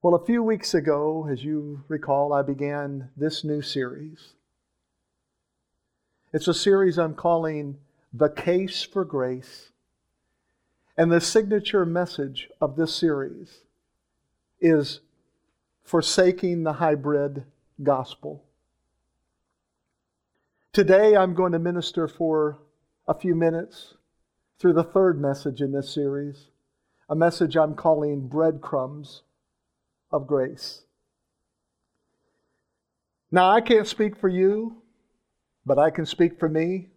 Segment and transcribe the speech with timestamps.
[0.00, 4.34] Well, a few weeks ago, as you recall, I began this new series.
[6.32, 7.78] It's a series I'm calling
[8.12, 9.72] The Case for Grace.
[10.96, 13.62] And the signature message of this series
[14.60, 15.00] is
[15.82, 17.42] forsaking the hybrid
[17.82, 18.44] gospel.
[20.72, 22.60] Today, I'm going to minister for
[23.08, 23.94] a few minutes
[24.60, 26.50] through the third message in this series,
[27.08, 29.22] a message I'm calling Breadcrumbs
[30.10, 30.82] of grace.
[33.30, 34.82] Now, I can't speak for you,
[35.66, 36.88] but I can speak for me.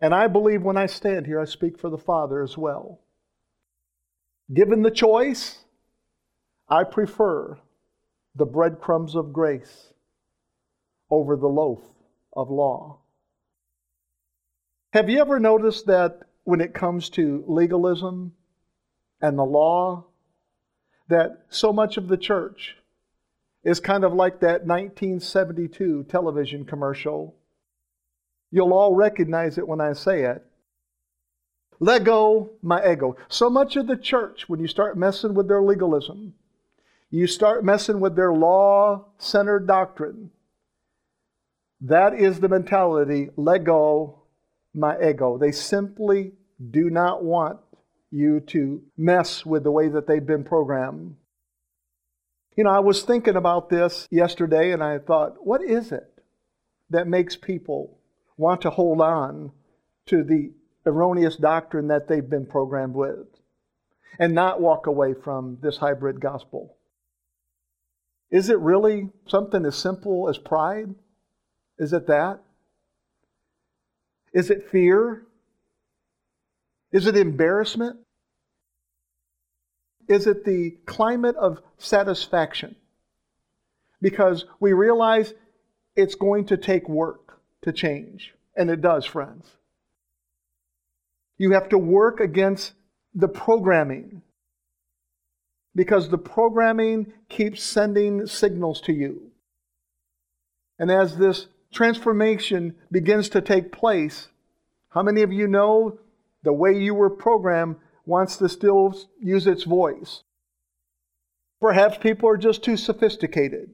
[0.00, 3.00] And I believe when I stand here, I speak for the Father as well.
[4.52, 5.64] Given the choice,
[6.68, 7.58] I prefer
[8.34, 9.92] the breadcrumbs of grace
[11.10, 11.80] over the loaf
[12.34, 12.98] of law.
[14.92, 18.32] Have you ever noticed that when it comes to legalism
[19.20, 20.06] and the law,
[21.08, 22.76] that so much of the church
[23.64, 27.34] is kind of like that 1972 television commercial.
[28.50, 30.44] You'll all recognize it when I say it.
[31.78, 33.16] Let go my ego.
[33.28, 36.34] So much of the church, when you start messing with their legalism,
[37.10, 40.30] you start messing with their law centered doctrine.
[41.80, 44.22] That is the mentality let go
[44.74, 45.38] my ego.
[45.38, 46.32] They simply
[46.70, 47.58] do not want
[48.10, 51.16] you to mess with the way that they've been programmed.
[52.56, 56.22] You know, I was thinking about this yesterday and I thought, what is it
[56.90, 57.98] that makes people
[58.36, 59.52] want to hold on
[60.06, 60.52] to the
[60.86, 63.26] erroneous doctrine that they've been programmed with
[64.18, 66.76] and not walk away from this hybrid gospel?
[68.30, 70.94] Is it really something as simple as pride?
[71.78, 72.40] Is it that?
[74.32, 75.26] Is it fear?
[76.96, 77.98] Is it embarrassment?
[80.08, 82.74] Is it the climate of satisfaction?
[84.00, 85.34] Because we realize
[85.94, 88.32] it's going to take work to change.
[88.56, 89.46] And it does, friends.
[91.36, 92.72] You have to work against
[93.14, 94.22] the programming
[95.74, 99.32] because the programming keeps sending signals to you.
[100.78, 104.28] And as this transformation begins to take place,
[104.88, 105.98] how many of you know
[106.46, 107.76] the way you were programmed
[108.06, 110.22] wants to still use its voice.
[111.60, 113.70] Perhaps people are just too sophisticated.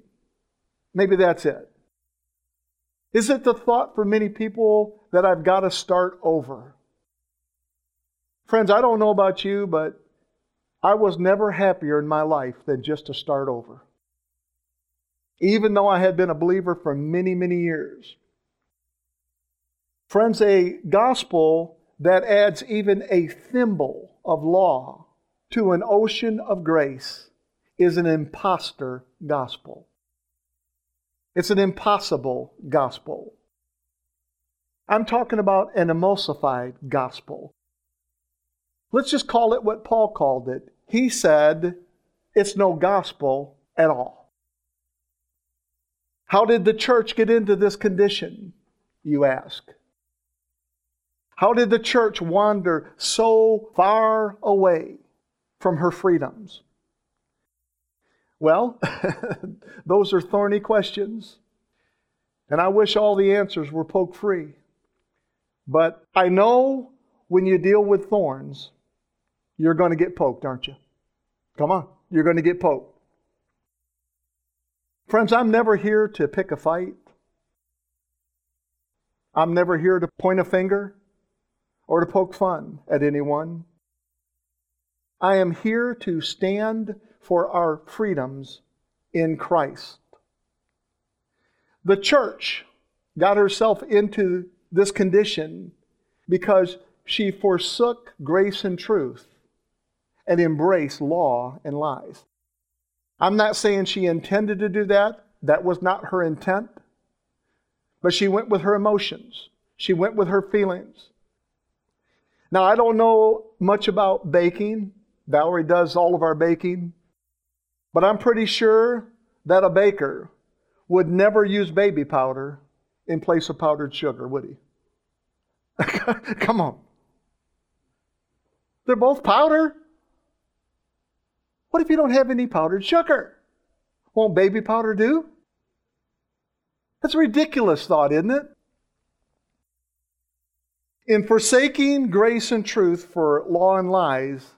[0.95, 1.71] Maybe that's it.
[3.13, 6.75] Is it the thought for many people that I've got to start over?
[8.47, 10.01] Friends, I don't know about you, but
[10.83, 13.83] I was never happier in my life than just to start over.
[15.41, 18.17] Even though I had been a believer for many, many years.
[20.09, 25.07] Friends, a gospel that adds even a thimble of law
[25.51, 27.31] to an ocean of grace
[27.79, 29.89] is an impostor gospel.
[31.35, 33.35] It's an impossible gospel.
[34.89, 37.55] I'm talking about an emulsified gospel.
[38.91, 40.69] Let's just call it what Paul called it.
[40.89, 41.77] He said
[42.35, 44.33] it's no gospel at all.
[46.27, 48.55] How did the church get into this condition,
[49.05, 49.71] you ask?
[51.43, 54.99] How did the church wander so far away
[55.59, 56.63] from her freedoms?
[58.39, 58.79] Well,
[59.85, 61.39] those are thorny questions.
[62.49, 64.51] And I wish all the answers were poke free.
[65.67, 66.93] But I know
[67.27, 68.71] when you deal with thorns,
[69.59, 70.77] you're going to get poked, aren't you?
[71.59, 72.97] Come on, you're going to get poked.
[75.09, 76.95] Friends, I'm never here to pick a fight.
[79.35, 80.95] I'm never here to point a finger
[81.87, 83.65] or to poke fun at anyone.
[85.21, 88.61] I am here to stand for our freedoms
[89.13, 89.99] in Christ.
[91.85, 92.65] The church
[93.19, 95.73] got herself into this condition
[96.29, 99.27] because she forsook grace and truth
[100.27, 102.25] and embraced law and lies.
[103.21, 106.71] I'm not saying she intended to do that, that was not her intent.
[108.01, 111.11] But she went with her emotions, she went with her feelings.
[112.53, 114.93] Now, I don't know much about baking.
[115.27, 116.93] Valerie does all of our baking.
[117.95, 119.09] But I'm pretty sure
[119.47, 120.31] that a baker
[120.87, 122.61] would never use baby powder
[123.07, 124.57] in place of powdered sugar, would he?
[126.41, 126.79] Come on.
[128.85, 129.75] They're both powder.
[131.71, 133.39] What if you don't have any powdered sugar?
[134.15, 135.25] Won't baby powder do?
[137.01, 138.43] That's a ridiculous thought, isn't it?
[141.13, 144.55] In forsaking grace and truth for law and lies,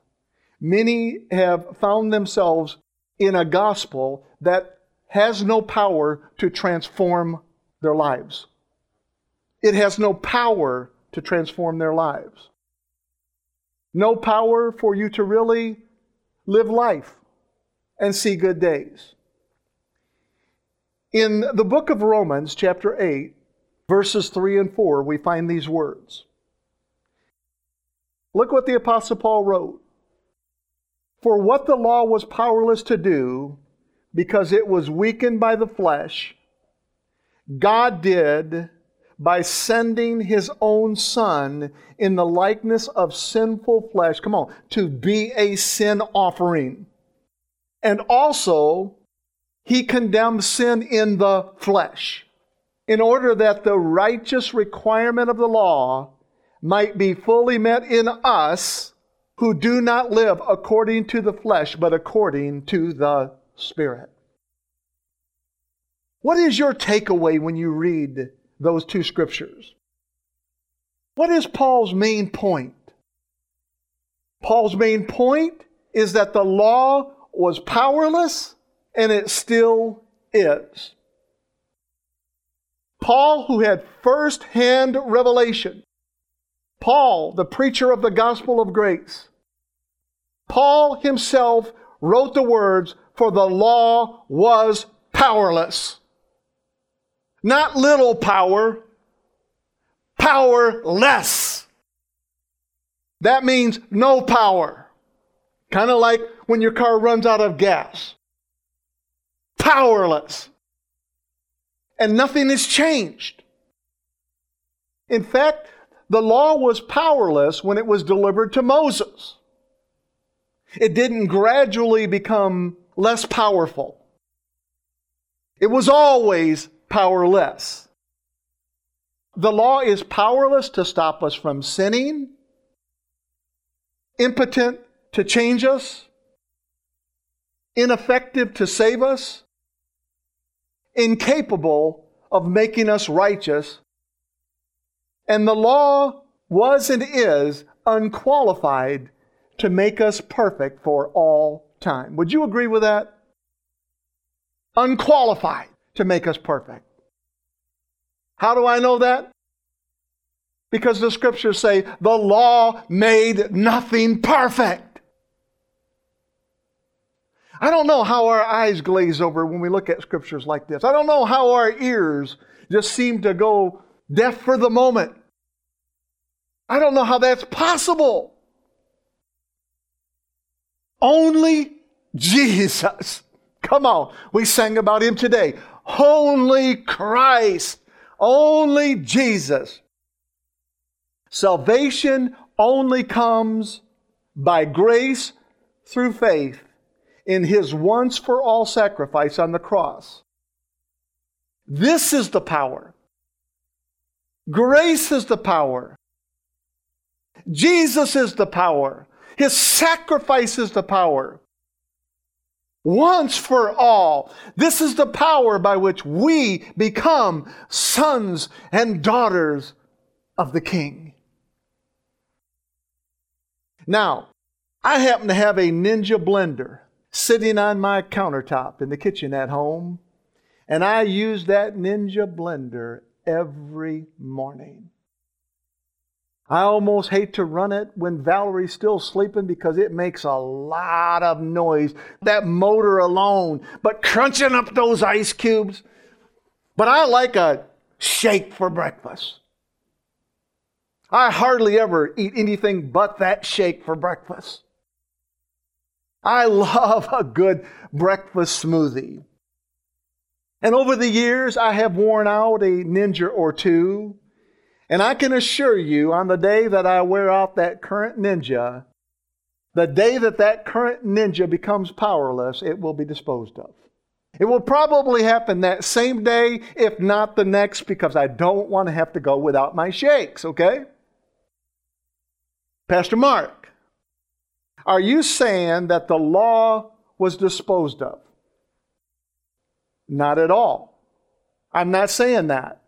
[0.60, 2.76] many have found themselves
[3.18, 4.78] in a gospel that
[5.08, 7.42] has no power to transform
[7.82, 8.46] their lives.
[9.62, 12.50] It has no power to transform their lives.
[13.92, 15.78] No power for you to really
[16.46, 17.16] live life
[17.98, 19.16] and see good days.
[21.10, 23.34] In the book of Romans, chapter 8,
[23.88, 26.26] verses 3 and 4, we find these words.
[28.34, 29.80] Look what the Apostle Paul wrote.
[31.22, 33.58] For what the law was powerless to do,
[34.14, 36.36] because it was weakened by the flesh,
[37.58, 38.68] God did
[39.18, 45.32] by sending his own son in the likeness of sinful flesh, come on, to be
[45.36, 46.86] a sin offering.
[47.82, 48.96] And also,
[49.64, 52.26] he condemned sin in the flesh
[52.88, 56.13] in order that the righteous requirement of the law
[56.64, 58.94] might be fully met in us
[59.36, 64.08] who do not live according to the flesh, but according to the Spirit.
[66.22, 69.74] What is your takeaway when you read those two scriptures?
[71.16, 72.74] What is Paul's main point?
[74.42, 75.62] Paul's main point
[75.92, 78.54] is that the law was powerless
[78.96, 80.02] and it still
[80.32, 80.92] is.
[83.02, 85.82] Paul, who had first hand revelation,
[86.84, 89.28] Paul, the preacher of the gospel of grace,
[90.50, 91.72] Paul himself
[92.02, 94.84] wrote the words, For the law was
[95.14, 96.00] powerless.
[97.42, 98.84] Not little power,
[100.18, 101.66] powerless.
[103.22, 104.90] That means no power.
[105.70, 108.14] Kind of like when your car runs out of gas.
[109.58, 110.50] Powerless
[111.98, 113.42] and nothing has changed.
[115.08, 115.68] In fact,
[116.10, 119.36] the law was powerless when it was delivered to Moses.
[120.80, 123.98] It didn't gradually become less powerful.
[125.60, 127.88] It was always powerless.
[129.36, 132.30] The law is powerless to stop us from sinning,
[134.18, 134.80] impotent
[135.12, 136.06] to change us,
[137.74, 139.42] ineffective to save us,
[140.94, 143.78] incapable of making us righteous.
[145.26, 149.10] And the law was and is unqualified
[149.58, 152.16] to make us perfect for all time.
[152.16, 153.14] Would you agree with that?
[154.76, 156.84] Unqualified to make us perfect.
[158.36, 159.30] How do I know that?
[160.70, 165.00] Because the scriptures say the law made nothing perfect.
[167.60, 170.82] I don't know how our eyes glaze over when we look at scriptures like this.
[170.82, 172.36] I don't know how our ears
[172.70, 173.82] just seem to go
[174.12, 175.14] deaf for the moment.
[176.68, 178.34] I don't know how that's possible.
[181.00, 181.72] Only
[182.14, 183.22] Jesus.
[183.62, 185.54] Come on, we sang about him today.
[185.86, 187.80] Only Christ.
[188.18, 189.80] Only Jesus.
[191.30, 193.80] Salvation only comes
[194.36, 195.32] by grace
[195.86, 196.62] through faith
[197.26, 200.22] in his once for all sacrifice on the cross.
[201.66, 202.93] This is the power.
[204.50, 205.96] Grace is the power.
[207.50, 209.06] Jesus is the power.
[209.36, 211.40] His sacrifice is the power.
[212.84, 214.32] Once for all.
[214.56, 219.72] This is the power by which we become sons and daughters
[220.36, 221.14] of the King.
[223.86, 224.28] Now,
[224.82, 229.48] I happen to have a Ninja blender sitting on my countertop in the kitchen at
[229.48, 229.98] home.
[230.68, 234.90] And I use that Ninja blender every morning.
[236.48, 241.22] I almost hate to run it when Valerie's still sleeping because it makes a lot
[241.22, 241.94] of noise.
[242.22, 245.82] That motor alone, but crunching up those ice cubes.
[246.76, 247.64] But I like a
[247.98, 249.40] shake for breakfast.
[251.10, 254.64] I hardly ever eat anything but that shake for breakfast.
[256.22, 259.24] I love a good breakfast smoothie.
[260.64, 264.16] And over the years, I have worn out a ninja or two.
[264.88, 268.86] And I can assure you, on the day that I wear out that current ninja,
[269.74, 273.74] the day that that current ninja becomes powerless, it will be disposed of.
[274.40, 278.88] It will probably happen that same day, if not the next, because I don't want
[278.88, 280.84] to have to go without my shakes, okay?
[282.88, 283.68] Pastor Mark,
[284.86, 288.20] are you saying that the law was disposed of?
[290.08, 291.00] Not at all.
[291.72, 292.80] I'm not saying that.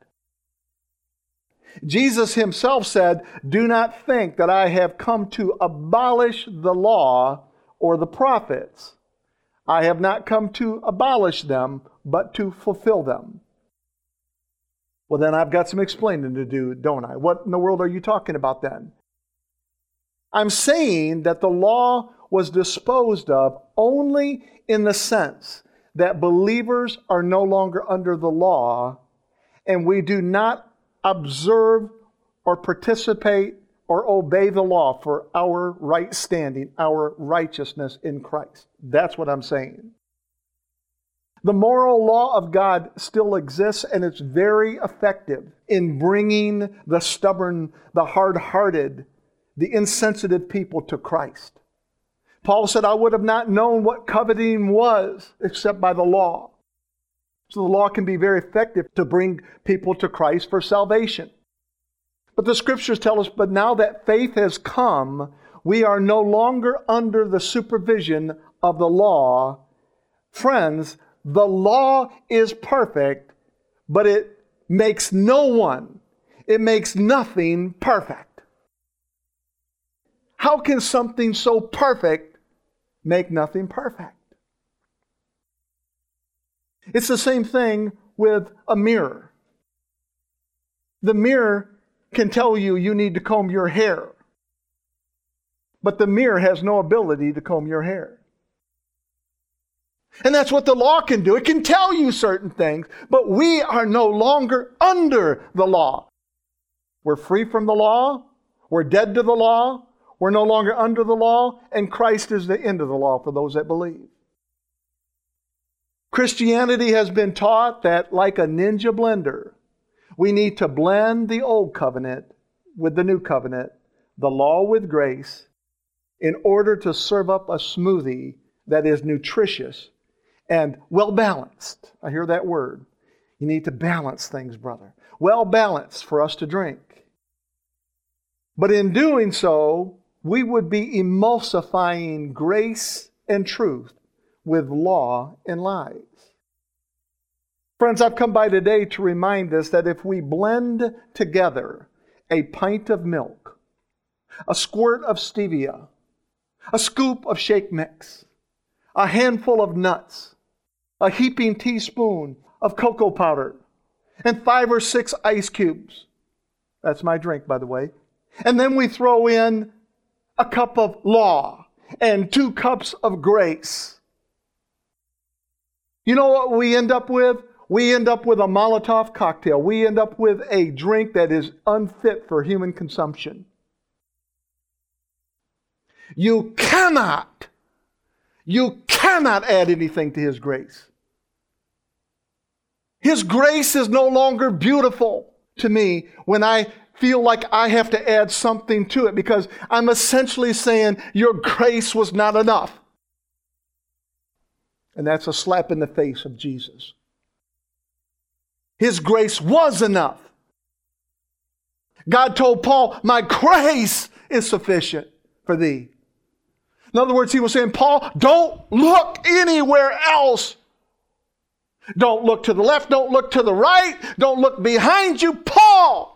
[1.84, 7.96] Jesus himself said, Do not think that I have come to abolish the law or
[7.96, 8.94] the prophets.
[9.68, 13.40] I have not come to abolish them, but to fulfill them.
[15.08, 17.16] Well, then I've got some explaining to do, don't I?
[17.16, 18.92] What in the world are you talking about then?
[20.32, 25.62] I'm saying that the law was disposed of only in the sense
[25.96, 28.98] that believers are no longer under the law
[29.66, 30.70] and we do not
[31.02, 31.90] observe
[32.44, 33.54] or participate
[33.88, 38.66] or obey the law for our right standing, our righteousness in Christ.
[38.82, 39.90] That's what I'm saying.
[41.44, 47.72] The moral law of God still exists and it's very effective in bringing the stubborn,
[47.94, 49.06] the hard hearted,
[49.56, 51.60] the insensitive people to Christ.
[52.46, 56.52] Paul said, I would have not known what coveting was except by the law.
[57.50, 61.30] So the law can be very effective to bring people to Christ for salvation.
[62.36, 65.32] But the scriptures tell us, but now that faith has come,
[65.64, 69.66] we are no longer under the supervision of the law.
[70.30, 73.32] Friends, the law is perfect,
[73.88, 74.38] but it
[74.68, 75.98] makes no one,
[76.46, 78.42] it makes nothing perfect.
[80.36, 82.35] How can something so perfect
[83.06, 84.12] make nothing perfect?
[86.92, 89.32] It's the same thing with a mirror.
[91.02, 91.70] The mirror
[92.14, 94.08] can tell you you need to comb your hair,
[95.82, 98.18] but the mirror has no ability to comb your hair.
[100.24, 101.36] And that's what the law can do.
[101.36, 106.08] It can tell you certain things, but we are no longer under the law.
[107.04, 108.24] We're free from the law.
[108.70, 109.86] We're dead to the law.
[110.18, 113.32] We're no longer under the law, and Christ is the end of the law for
[113.32, 114.08] those that believe.
[116.10, 119.52] Christianity has been taught that, like a ninja blender,
[120.16, 122.24] we need to blend the old covenant
[122.76, 123.72] with the new covenant,
[124.16, 125.46] the law with grace,
[126.18, 129.90] in order to serve up a smoothie that is nutritious
[130.48, 131.92] and well balanced.
[132.02, 132.86] I hear that word.
[133.38, 134.94] You need to balance things, brother.
[135.20, 136.78] Well balanced for us to drink.
[138.56, 143.92] But in doing so, we would be emulsifying grace and truth
[144.44, 146.02] with law and lies.
[147.78, 151.88] Friends, I've come by today to remind us that if we blend together
[152.30, 153.58] a pint of milk,
[154.48, 155.86] a squirt of stevia,
[156.72, 158.24] a scoop of shake mix,
[158.96, 160.34] a handful of nuts,
[161.00, 163.54] a heaping teaspoon of cocoa powder,
[164.24, 166.06] and five or six ice cubes.
[166.82, 167.90] That's my drink, by the way.
[168.44, 169.72] And then we throw in
[170.38, 171.66] a cup of law
[172.00, 174.00] and two cups of grace.
[176.04, 177.42] You know what we end up with?
[177.68, 179.60] we end up with a Molotov cocktail.
[179.60, 183.44] We end up with a drink that is unfit for human consumption.
[186.14, 187.48] You cannot,
[188.44, 190.86] you cannot add anything to His grace.
[193.00, 196.66] His grace is no longer beautiful to me when I
[196.98, 201.94] feel like I have to add something to it because I'm essentially saying your grace
[201.94, 202.78] was not enough.
[204.94, 206.94] And that's a slap in the face of Jesus.
[208.78, 210.20] His grace was enough.
[212.08, 215.08] God told Paul, My grace is sufficient
[215.44, 215.88] for thee.
[216.92, 220.56] In other words, he was saying, Paul, don't look anywhere else.
[221.96, 225.34] Don't look to the left, don't look to the right, don't look behind you.
[225.34, 226.15] Paul,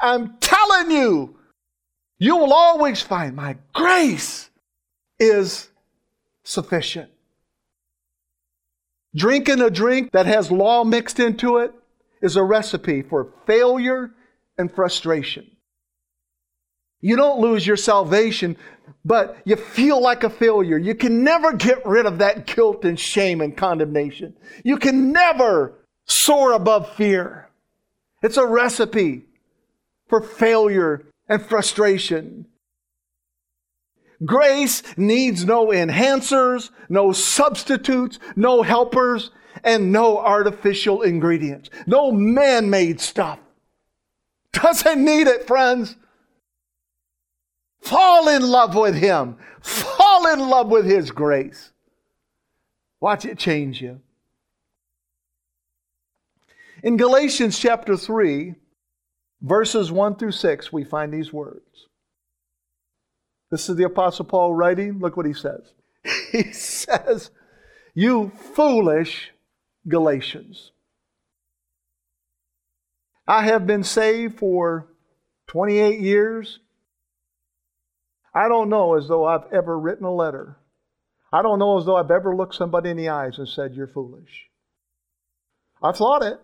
[0.00, 1.36] I'm telling you,
[2.18, 4.50] you will always find my grace
[5.18, 5.68] is
[6.44, 7.10] sufficient.
[9.14, 11.72] Drinking a drink that has law mixed into it
[12.22, 14.12] is a recipe for failure
[14.56, 15.50] and frustration.
[17.00, 18.56] You don't lose your salvation,
[19.04, 20.76] but you feel like a failure.
[20.76, 24.36] You can never get rid of that guilt and shame and condemnation.
[24.64, 27.48] You can never soar above fear.
[28.22, 29.24] It's a recipe
[30.10, 32.46] for failure and frustration.
[34.22, 39.30] Grace needs no enhancers, no substitutes, no helpers,
[39.64, 43.38] and no artificial ingredients, no man made stuff.
[44.52, 45.96] Doesn't need it, friends.
[47.80, 51.72] Fall in love with Him, fall in love with His grace.
[53.00, 54.00] Watch it change you.
[56.82, 58.54] In Galatians chapter 3,
[59.40, 61.86] verses 1 through 6, we find these words.
[63.50, 64.98] This is the Apostle Paul writing.
[64.98, 65.72] Look what he says.
[66.32, 67.30] He says,
[67.94, 69.32] You foolish
[69.88, 70.70] Galatians.
[73.26, 74.86] I have been saved for
[75.48, 76.60] 28 years.
[78.34, 80.56] I don't know as though I've ever written a letter.
[81.32, 83.86] I don't know as though I've ever looked somebody in the eyes and said, You're
[83.86, 84.48] foolish.
[85.82, 86.40] I've thought it.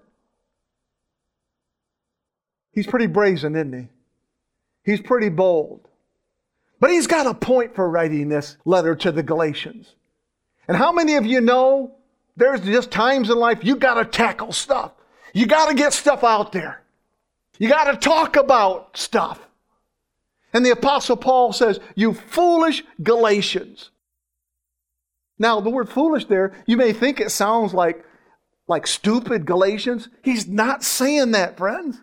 [2.77, 3.89] He's pretty brazen, isn't he?
[4.85, 5.89] He's pretty bold.
[6.79, 9.95] But he's got a point for writing this letter to the Galatians.
[10.69, 11.95] And how many of you know
[12.37, 14.93] there's just times in life you got to tackle stuff?
[15.33, 16.83] You got to get stuff out there.
[17.59, 19.41] You got to talk about stuff.
[20.53, 23.89] And the Apostle Paul says, You foolish Galatians.
[25.39, 28.05] Now, the word foolish there, you may think it sounds like,
[28.69, 30.11] like stupid Galatians.
[30.23, 32.03] He's not saying that, friends.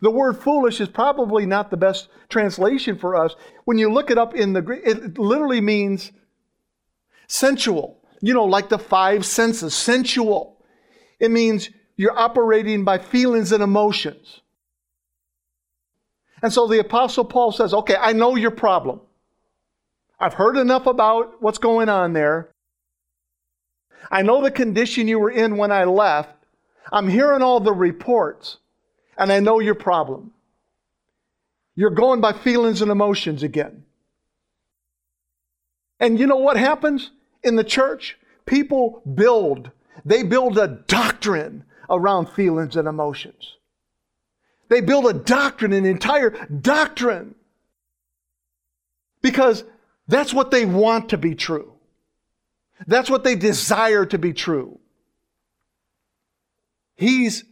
[0.00, 3.34] The word foolish is probably not the best translation for us.
[3.64, 6.10] When you look it up in the Greek, it literally means
[7.28, 8.00] sensual.
[8.22, 10.62] You know, like the five senses, sensual.
[11.18, 14.40] It means you're operating by feelings and emotions.
[16.42, 19.02] And so the Apostle Paul says, okay, I know your problem.
[20.18, 22.50] I've heard enough about what's going on there.
[24.10, 26.34] I know the condition you were in when I left.
[26.92, 28.58] I'm hearing all the reports,
[29.20, 30.32] and I know your problem.
[31.76, 33.84] You're going by feelings and emotions again.
[36.00, 37.10] And you know what happens
[37.44, 38.18] in the church?
[38.46, 39.70] People build,
[40.06, 43.56] they build a doctrine around feelings and emotions.
[44.70, 47.34] They build a doctrine, an entire doctrine.
[49.20, 49.64] Because
[50.08, 51.74] that's what they want to be true.
[52.86, 54.78] That's what they desire to be true.
[56.96, 57.44] He's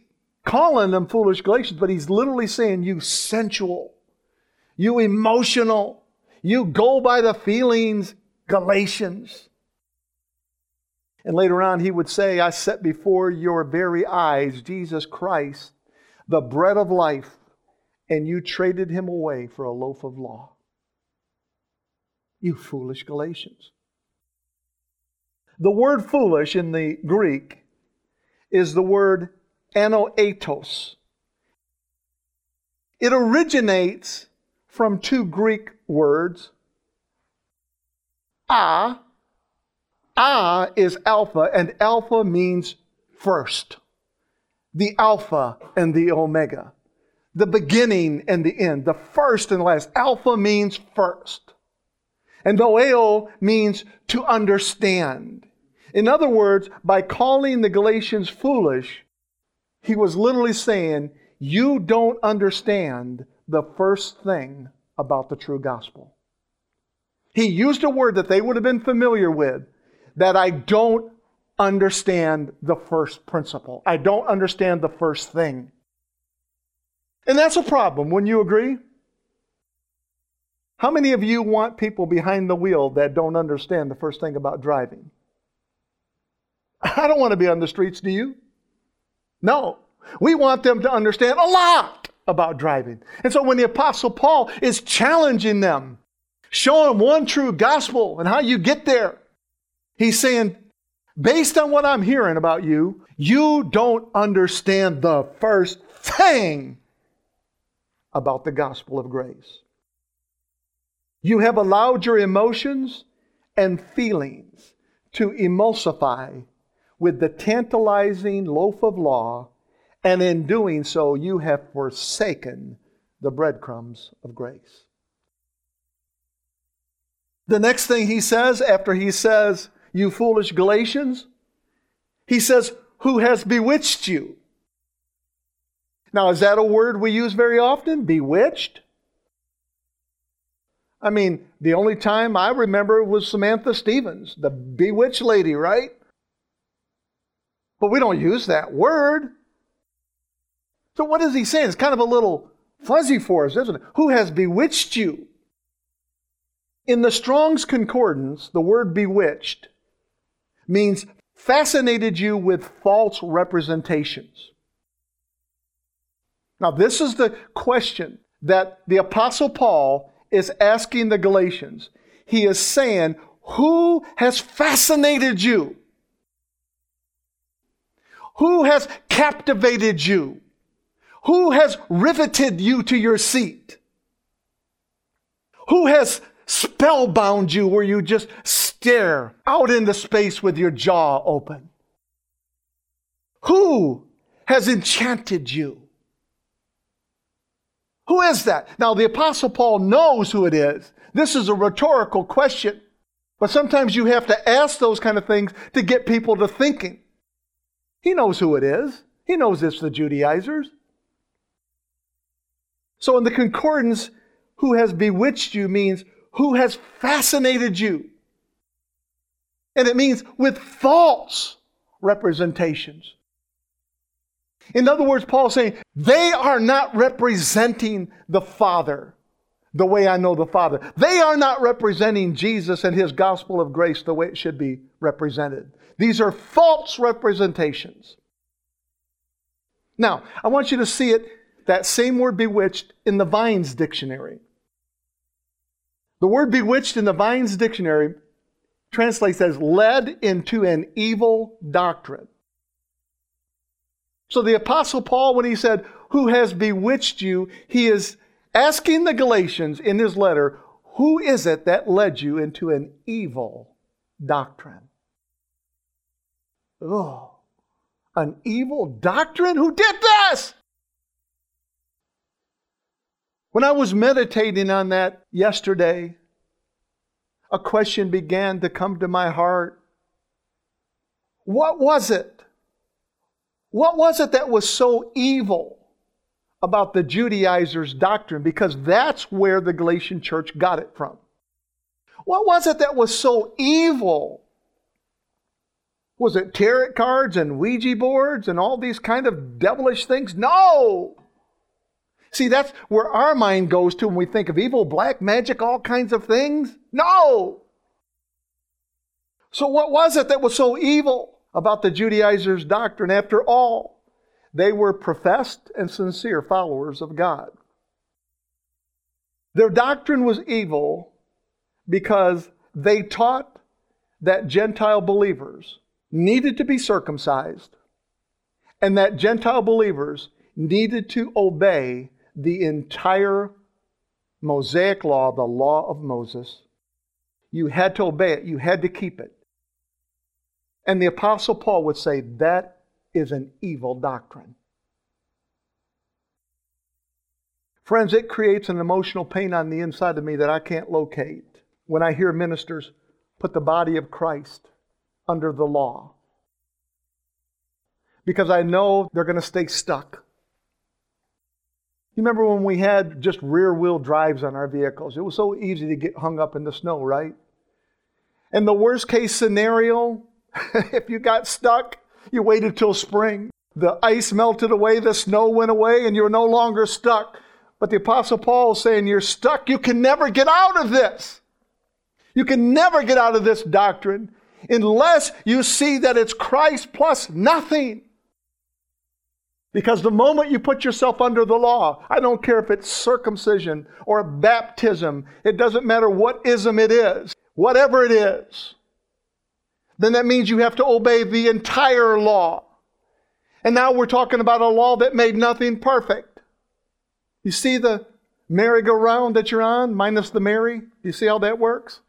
[0.49, 3.93] calling them foolish Galatians, but he's literally saying, You sensual,
[4.75, 6.03] you emotional,
[6.41, 8.15] you go by the feelings,
[8.47, 9.49] Galatians.
[11.23, 15.73] And later on, he would say, I set before your very eyes Jesus Christ,
[16.27, 17.29] the bread of life,
[18.09, 20.53] and you traded him away for a loaf of law.
[22.39, 23.71] You foolish Galatians.
[25.59, 27.65] The word foolish in the Greek
[28.49, 29.29] is the word
[29.75, 30.95] anoetos.
[32.99, 34.27] It originates
[34.67, 36.51] from two Greek words.
[38.49, 38.97] A,
[40.17, 42.75] A is alpha, and alpha means
[43.17, 43.77] first.
[44.73, 46.73] The alpha and the omega.
[47.35, 48.85] The beginning and the end.
[48.85, 49.89] The first and the last.
[49.95, 51.53] Alpha means first.
[52.43, 55.45] And noeo means to understand.
[55.93, 59.05] In other words, by calling the Galatians foolish,
[59.81, 66.15] he was literally saying, You don't understand the first thing about the true gospel.
[67.33, 69.63] He used a word that they would have been familiar with
[70.15, 71.11] that I don't
[71.57, 73.83] understand the first principle.
[73.85, 75.71] I don't understand the first thing.
[77.27, 78.77] And that's a problem, wouldn't you agree?
[80.77, 84.35] How many of you want people behind the wheel that don't understand the first thing
[84.35, 85.11] about driving?
[86.81, 88.35] I don't want to be on the streets, do you?
[89.41, 89.77] No.
[90.19, 93.01] We want them to understand a lot about driving.
[93.23, 95.97] And so when the Apostle Paul is challenging them,
[96.49, 99.17] showing them one true gospel and how you get there,
[99.97, 100.55] he's saying,
[101.19, 106.77] based on what I'm hearing about you, you don't understand the first thing
[108.13, 109.59] about the gospel of grace.
[111.21, 113.03] You have allowed your emotions
[113.57, 114.73] and feelings
[115.13, 116.43] to emulsify
[116.99, 119.49] with the tantalizing loaf of law,
[120.03, 122.77] and in doing so, you have forsaken
[123.21, 124.85] the breadcrumbs of grace.
[127.47, 131.25] The next thing he says, after he says, You foolish Galatians,
[132.27, 134.37] he says, Who has bewitched you?
[136.13, 138.05] Now, is that a word we use very often?
[138.05, 138.81] Bewitched?
[141.01, 145.91] I mean, the only time I remember was Samantha Stephens, the bewitched lady, right?
[147.79, 149.29] But we don't use that word.
[150.97, 151.67] So what is he saying?
[151.67, 152.51] It's kind of a little
[152.83, 153.81] fuzzy for us, isn't it?
[153.95, 155.27] Who has bewitched you?
[156.85, 159.69] In the Strong's Concordance, the word bewitched
[160.67, 164.51] means fascinated you with false representations.
[166.59, 171.89] Now, this is the question that the Apostle Paul is asking the Galatians.
[172.25, 175.77] He is saying, Who has fascinated you?
[178.39, 180.39] Who has captivated you?
[181.25, 183.77] Who has riveted you to your seat?
[185.67, 191.69] Who has spellbound you where you just stare out into space with your jaw open?
[193.41, 194.07] Who
[194.45, 195.81] has enchanted you?
[198.07, 198.69] Who is that?
[198.79, 200.93] Now, the Apostle Paul knows who it is.
[201.13, 202.79] This is a rhetorical question.
[203.37, 207.01] But sometimes you have to ask those kind of things to get people to thinking.
[208.01, 209.03] He knows who it is.
[209.25, 210.69] He knows it's the Judaizers.
[212.99, 214.09] So in the concordance,
[214.59, 218.09] who has bewitched you means who has fascinated you.
[219.75, 221.57] And it means with false
[222.01, 223.15] representations.
[224.75, 229.13] In other words, Paul's saying they are not representing the Father
[229.73, 230.79] the way I know the Father.
[230.97, 234.79] They are not representing Jesus and his gospel of grace the way it should be
[234.99, 235.71] represented.
[235.99, 238.15] These are false representations.
[239.97, 241.27] Now, I want you to see it,
[241.67, 244.39] that same word bewitched, in the Vine's dictionary.
[246.21, 248.15] The word bewitched in the Vine's dictionary
[248.91, 252.29] translates as led into an evil doctrine.
[254.29, 257.49] So the Apostle Paul, when he said, Who has bewitched you?
[257.67, 258.15] he is
[258.55, 260.59] asking the Galatians in his letter,
[260.95, 263.75] Who is it that led you into an evil
[264.25, 264.88] doctrine?
[266.81, 267.31] Oh,
[268.15, 269.57] an evil doctrine?
[269.57, 270.53] Who did this?
[273.51, 276.15] When I was meditating on that yesterday,
[277.51, 279.81] a question began to come to my heart.
[281.45, 282.43] What was it?
[283.71, 285.79] What was it that was so evil
[286.61, 288.43] about the Judaizers' doctrine?
[288.43, 291.17] Because that's where the Galatian church got it from.
[292.25, 294.43] What was it that was so evil?
[296.19, 300.35] Was it tarot cards and Ouija boards and all these kind of devilish things?
[300.35, 301.15] No!
[302.31, 305.79] See, that's where our mind goes to when we think of evil, black magic, all
[305.79, 306.77] kinds of things.
[306.91, 307.61] No!
[309.51, 313.09] So, what was it that was so evil about the Judaizers' doctrine?
[313.09, 314.03] After all,
[314.53, 317.49] they were professed and sincere followers of God.
[319.55, 321.13] Their doctrine was evil
[321.87, 323.57] because they taught
[324.21, 325.79] that Gentile believers
[326.11, 327.75] needed to be circumcised
[328.81, 333.51] and that Gentile believers needed to obey the entire
[334.41, 336.61] Mosaic law, the law of Moses.
[337.51, 339.33] You had to obey it, you had to keep it.
[340.85, 342.77] And the Apostle Paul would say that
[343.13, 344.55] is an evil doctrine.
[347.83, 351.43] Friends, it creates an emotional pain on the inside of me that I can't locate
[351.87, 352.91] when I hear ministers
[353.39, 354.67] put the body of Christ
[355.29, 356.13] under the law.
[358.25, 360.23] Because I know they're going to stay stuck.
[362.15, 365.15] You remember when we had just rear wheel drives on our vehicles?
[365.15, 367.33] It was so easy to get hung up in the snow, right?
[368.51, 370.23] And the worst case scenario,
[370.73, 371.97] if you got stuck,
[372.31, 373.51] you waited till spring.
[373.75, 377.37] The ice melted away, the snow went away, and you're no longer stuck.
[377.79, 379.69] But the Apostle Paul is saying, You're stuck.
[379.69, 381.39] You can never get out of this.
[382.35, 384.31] You can never get out of this doctrine
[384.67, 388.01] unless you see that it's Christ plus nothing.
[389.71, 393.85] Because the moment you put yourself under the law, I don't care if it's circumcision
[394.05, 398.73] or baptism, it doesn't matter what ism it is, whatever it is,
[399.99, 402.63] then that means you have to obey the entire law.
[403.63, 406.39] And now we're talking about a law that made nothing perfect.
[407.43, 408.07] You see the
[408.47, 410.81] merry-go-round that you're on, minus the Mary?
[411.03, 411.99] You see how that works?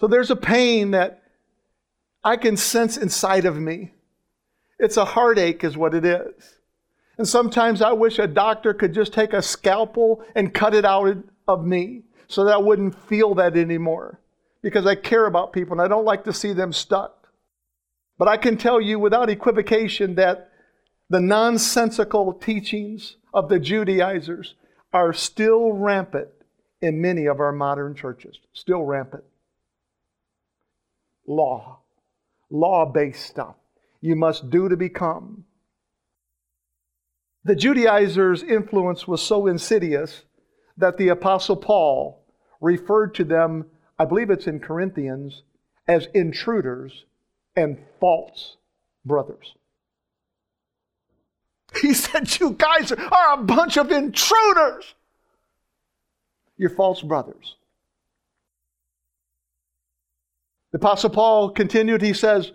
[0.00, 1.22] So there's a pain that
[2.24, 3.92] I can sense inside of me
[4.80, 6.54] it's a heartache, is what it is.
[7.18, 11.18] And sometimes I wish a doctor could just take a scalpel and cut it out
[11.46, 14.20] of me so that I wouldn't feel that anymore
[14.62, 17.28] because I care about people and I don't like to see them stuck.
[18.16, 20.50] But I can tell you without equivocation that
[21.10, 24.54] the nonsensical teachings of the Judaizers
[24.94, 26.28] are still rampant
[26.80, 28.38] in many of our modern churches.
[28.54, 29.24] Still rampant.
[31.26, 31.80] Law,
[32.50, 33.56] law based stuff
[34.00, 35.44] you must do to become.
[37.44, 40.24] The Judaizers' influence was so insidious
[40.76, 42.24] that the Apostle Paul
[42.60, 43.66] referred to them,
[43.98, 45.42] I believe it's in Corinthians,
[45.88, 47.04] as intruders
[47.56, 48.56] and false
[49.04, 49.54] brothers.
[51.80, 54.94] He said, You guys are a bunch of intruders.
[56.56, 57.56] You're false brothers.
[60.72, 62.52] The Apostle Paul continued, he says,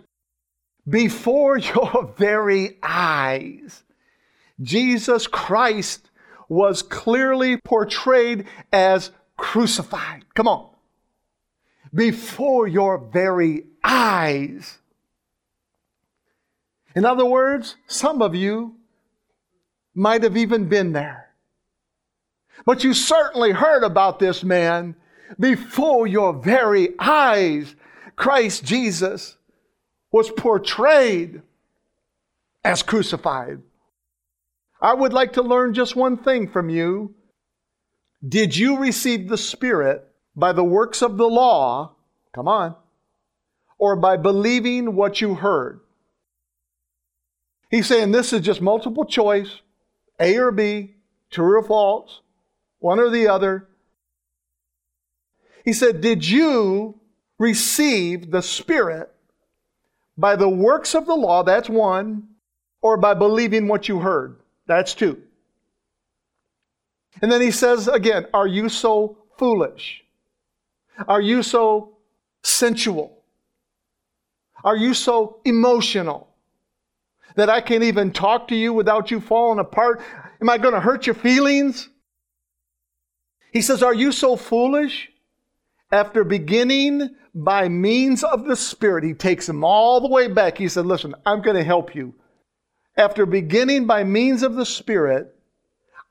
[0.88, 3.82] before your very eyes.
[4.60, 6.10] Jesus Christ
[6.48, 10.24] was clearly portrayed as crucified.
[10.34, 10.70] Come on.
[11.92, 14.78] Before your very eyes.
[16.94, 18.76] In other words, some of you
[19.94, 21.30] might have even been there.
[22.64, 24.96] But you certainly heard about this man
[25.38, 27.74] before your very eyes,
[28.16, 29.36] Christ Jesus
[30.10, 31.42] was portrayed
[32.64, 33.60] as crucified.
[34.80, 37.14] I would like to learn just one thing from you.
[38.26, 41.94] Did you receive the Spirit by the works of the law?
[42.34, 42.74] Come on.
[43.78, 45.80] Or by believing what you heard?
[47.70, 49.60] He's saying this is just multiple choice
[50.18, 50.94] A or B,
[51.30, 52.20] true or false,
[52.78, 53.68] one or the other.
[55.64, 57.00] He said, Did you
[57.38, 59.12] receive the Spirit
[60.16, 61.42] by the works of the law?
[61.42, 62.28] That's one.
[62.82, 64.36] Or by believing what you heard?
[64.66, 65.22] That's two.
[67.20, 70.04] And then he says again, Are you so foolish?
[71.08, 71.96] Are you so
[72.42, 73.22] sensual?
[74.64, 76.28] Are you so emotional
[77.36, 80.00] that I can't even talk to you without you falling apart?
[80.40, 81.88] Am I going to hurt your feelings?
[83.52, 85.10] He says, Are you so foolish?
[85.92, 90.58] After beginning by means of the Spirit, he takes them all the way back.
[90.58, 92.14] He said, Listen, I'm going to help you.
[92.96, 95.34] After beginning by means of the Spirit,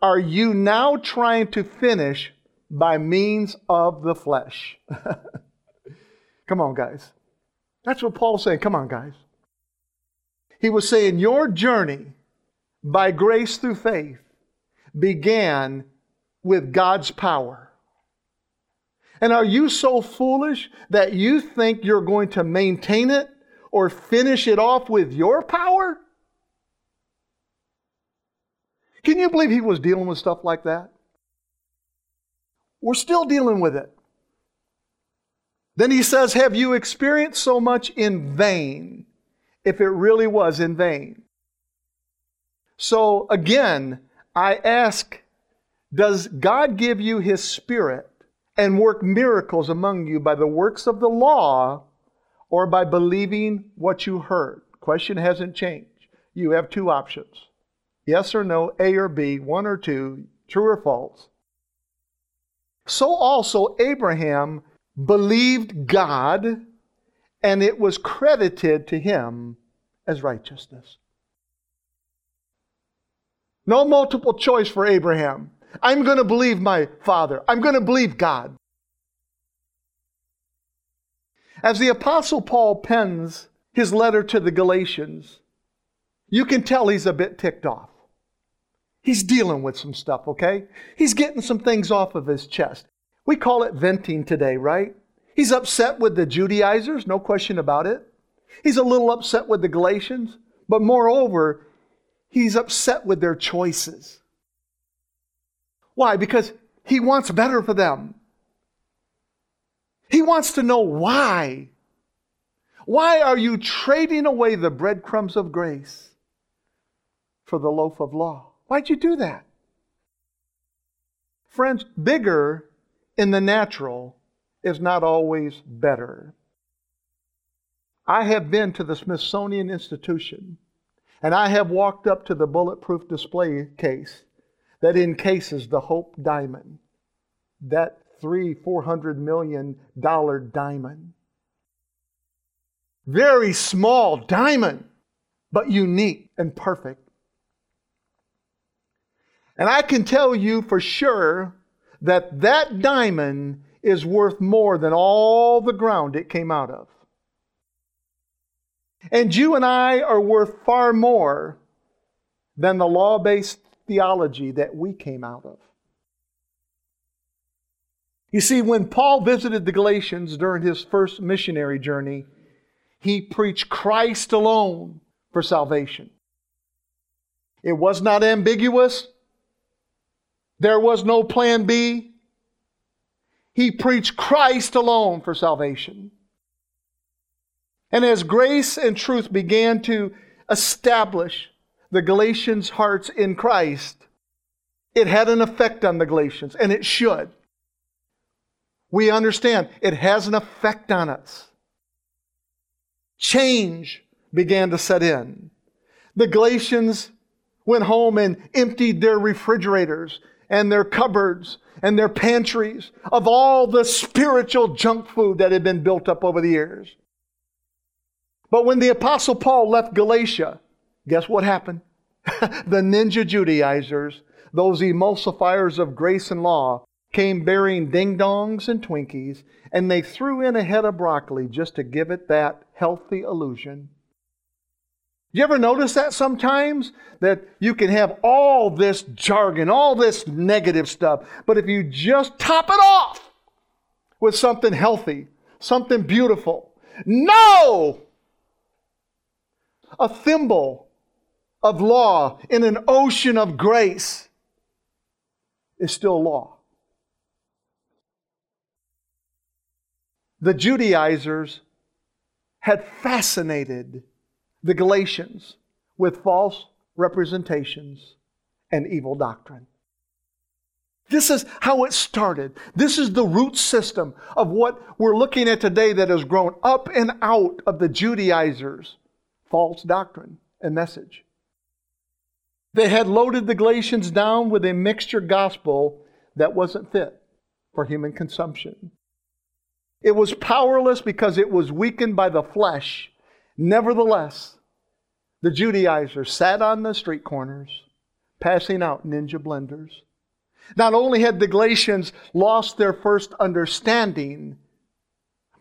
[0.02, 2.32] are you now trying to finish
[2.70, 4.78] by means of the flesh?
[6.48, 7.12] Come on, guys.
[7.84, 8.60] That's what Paul's saying.
[8.60, 9.14] Come on, guys.
[10.60, 12.14] He was saying, Your journey
[12.84, 14.20] by grace through faith
[14.98, 15.86] began
[16.44, 17.65] with God's power.
[19.22, 23.30] And are you so foolish that you think you're going to maintain it
[23.72, 25.98] or finish it off with your power?
[29.04, 30.90] Can you believe he was dealing with stuff like that?
[32.82, 33.92] We're still dealing with it.
[35.76, 39.06] Then he says, Have you experienced so much in vain?
[39.64, 41.24] If it really was in vain.
[42.78, 44.00] So again,
[44.36, 45.22] I ask
[45.94, 48.10] does God give you His Spirit
[48.58, 51.84] and work miracles among you by the works of the law
[52.50, 54.62] or by believing what you heard?
[54.80, 55.90] Question hasn't changed.
[56.34, 57.48] You have two options
[58.06, 61.30] yes or no, A or B, one or two, true or false.
[62.88, 64.62] So also Abraham
[65.04, 66.66] believed God
[67.42, 69.58] and it was credited to him
[70.08, 70.98] as righteousness.
[73.66, 75.52] No multiple choice for Abraham.
[75.82, 77.42] I'm going to believe my father.
[77.48, 78.56] I'm going to believe God.
[81.64, 85.40] As the Apostle Paul pens his letter to the Galatians,
[86.30, 87.90] you can tell he's a bit ticked off.
[89.02, 90.66] He's dealing with some stuff, okay?
[90.96, 92.88] He's getting some things off of his chest.
[93.26, 94.96] We call it venting today, right?
[95.36, 98.02] He's upset with the Judaizers, no question about it.
[98.64, 100.38] He's a little upset with the Galatians,
[100.70, 101.68] but moreover,
[102.30, 104.20] he's upset with their choices.
[105.96, 106.18] Why?
[106.18, 106.54] Because
[106.84, 108.14] he wants better for them.
[110.10, 111.70] He wants to know why.
[112.86, 116.12] Why are you trading away the breadcrumbs of grace
[117.46, 118.52] for the loaf of law?
[118.68, 119.46] Why'd you do that?
[121.50, 122.70] Friends, bigger
[123.18, 124.18] in the natural
[124.62, 126.36] is not always better.
[128.06, 130.58] I have been to the Smithsonian Institution
[131.24, 134.25] and I have walked up to the bulletproof display case
[134.86, 136.78] that encases the Hope Diamond,
[137.60, 141.14] that three, four hundred million dollar diamond.
[143.08, 144.84] Very small diamond,
[145.52, 147.02] but unique and perfect.
[149.58, 151.56] And I can tell you for sure
[152.02, 156.88] that that diamond is worth more than all the ground it came out of.
[159.12, 161.58] And you and I are worth far more
[162.56, 165.58] than the law based theology that we came out of.
[168.32, 172.26] You see, when Paul visited the Galatians during his first missionary journey,
[173.00, 175.00] he preached Christ alone
[175.32, 176.10] for salvation.
[177.64, 179.08] It was not ambiguous.
[180.60, 182.14] There was no plan B.
[183.54, 186.12] He preached Christ alone for salvation.
[187.92, 190.14] And as grace and truth began to
[190.50, 191.50] establish
[191.92, 193.98] the Galatians' hearts in Christ,
[194.94, 197.30] it had an effect on the Galatians, and it should.
[198.92, 201.50] We understand it has an effect on us.
[203.18, 205.52] Change began to set in.
[206.16, 207.12] The Galatians
[207.66, 210.20] went home and emptied their refrigerators
[210.50, 215.84] and their cupboards and their pantries of all the spiritual junk food that had been
[215.84, 216.96] built up over the years.
[218.50, 220.60] But when the Apostle Paul left Galatia,
[221.08, 221.82] guess what happened?
[222.26, 224.22] the ninja Judaizers,
[224.54, 230.42] those emulsifiers of grace and law, came bearing ding dongs and Twinkies, and they threw
[230.42, 233.90] in a head of broccoli just to give it that healthy illusion.
[235.32, 236.94] You ever notice that sometimes?
[237.20, 242.38] That you can have all this jargon, all this negative stuff, but if you just
[242.40, 243.32] top it off
[244.20, 245.28] with something healthy,
[245.60, 246.72] something beautiful,
[247.06, 248.02] no!
[250.00, 250.85] A thimble
[251.66, 254.30] of law in an ocean of grace
[255.80, 256.56] is still law.
[260.46, 261.62] the Judaizers
[262.60, 264.04] had fascinated
[264.64, 265.56] the Galatians
[265.98, 268.14] with false representations
[268.72, 269.66] and evil doctrine.
[271.10, 272.54] This is how it started.
[272.76, 276.90] This is the root system of what we're looking at today that has grown up
[276.94, 278.98] and out of the Judaizers'
[279.50, 281.24] false doctrine and message.
[282.76, 286.02] They had loaded the Galatians down with a mixture gospel
[286.36, 287.22] that wasn't fit
[287.74, 288.92] for human consumption.
[290.02, 293.14] It was powerless because it was weakened by the flesh.
[293.58, 294.58] Nevertheless,
[295.42, 297.70] the Judaizers sat on the street corners,
[298.42, 299.92] passing out ninja blenders.
[300.76, 304.58] Not only had the Galatians lost their first understanding,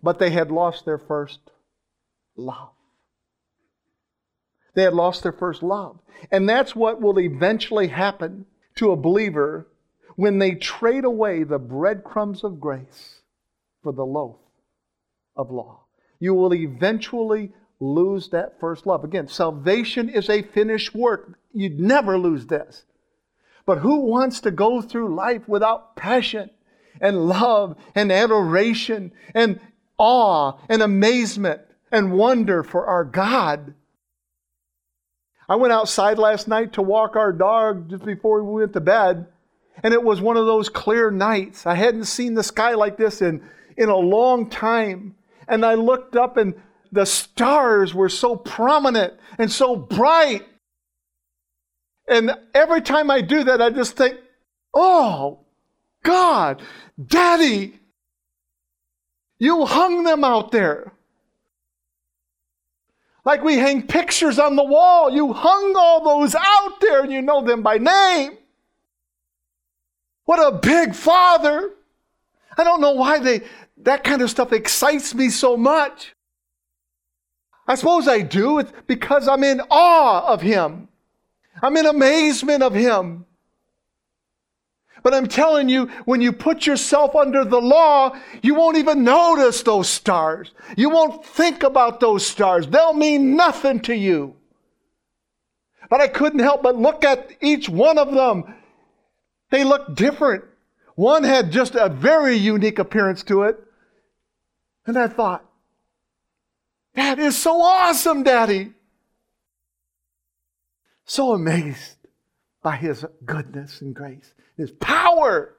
[0.03, 1.39] but they had lost their first
[2.37, 2.75] love.
[4.75, 5.99] They had lost their first love.
[6.31, 9.69] And that's what will eventually happen to a believer
[10.17, 13.21] when they trade away the breadcrumbs of grace
[13.83, 14.37] for the loaf
[15.37, 15.81] of law.
[16.19, 19.05] You will eventually lose that first love.
[19.05, 21.39] Again, salvation is a finished work.
[21.53, 22.85] You'd never lose this.
[23.67, 26.51] But who wants to go through life without passion
[27.01, 29.61] and love and adoration and
[29.99, 33.75] awe and amazement and wonder for our God?
[35.49, 39.27] I went outside last night to walk our dog just before we went to bed,
[39.83, 41.67] and it was one of those clear nights.
[41.67, 43.43] I hadn't seen the sky like this in
[43.77, 45.15] in a long time.
[45.49, 46.55] And I looked up and
[46.93, 50.47] the stars were so prominent and so bright.
[52.09, 54.19] And every time I do that, I just think,
[54.75, 55.41] oh,
[56.03, 56.63] God,
[57.05, 57.81] Daddy,
[59.39, 60.93] you hung them out there.
[63.25, 65.11] Like we hang pictures on the wall.
[65.11, 68.37] You hung all those out there and you know them by name.
[70.25, 71.71] What a big father.
[72.57, 73.43] I don't know why they,
[73.79, 76.15] that kind of stuff excites me so much.
[77.67, 78.59] I suppose I do.
[78.59, 80.89] It's because I'm in awe of Him.
[81.63, 83.25] I'm in amazement of Him.
[85.05, 89.63] But I'm telling you, when you put yourself under the law, you won't even notice
[89.63, 90.51] those stars.
[90.79, 92.67] You won't think about those stars.
[92.67, 94.35] They'll mean nothing to you.
[95.91, 98.55] But I couldn't help but look at each one of them.
[99.51, 100.45] They look different.
[100.95, 103.63] One had just a very unique appearance to it.
[104.87, 105.45] And I thought,
[106.95, 108.73] that is so awesome, Daddy.
[111.05, 111.97] So amazed
[112.63, 115.55] by His goodness and grace, His power.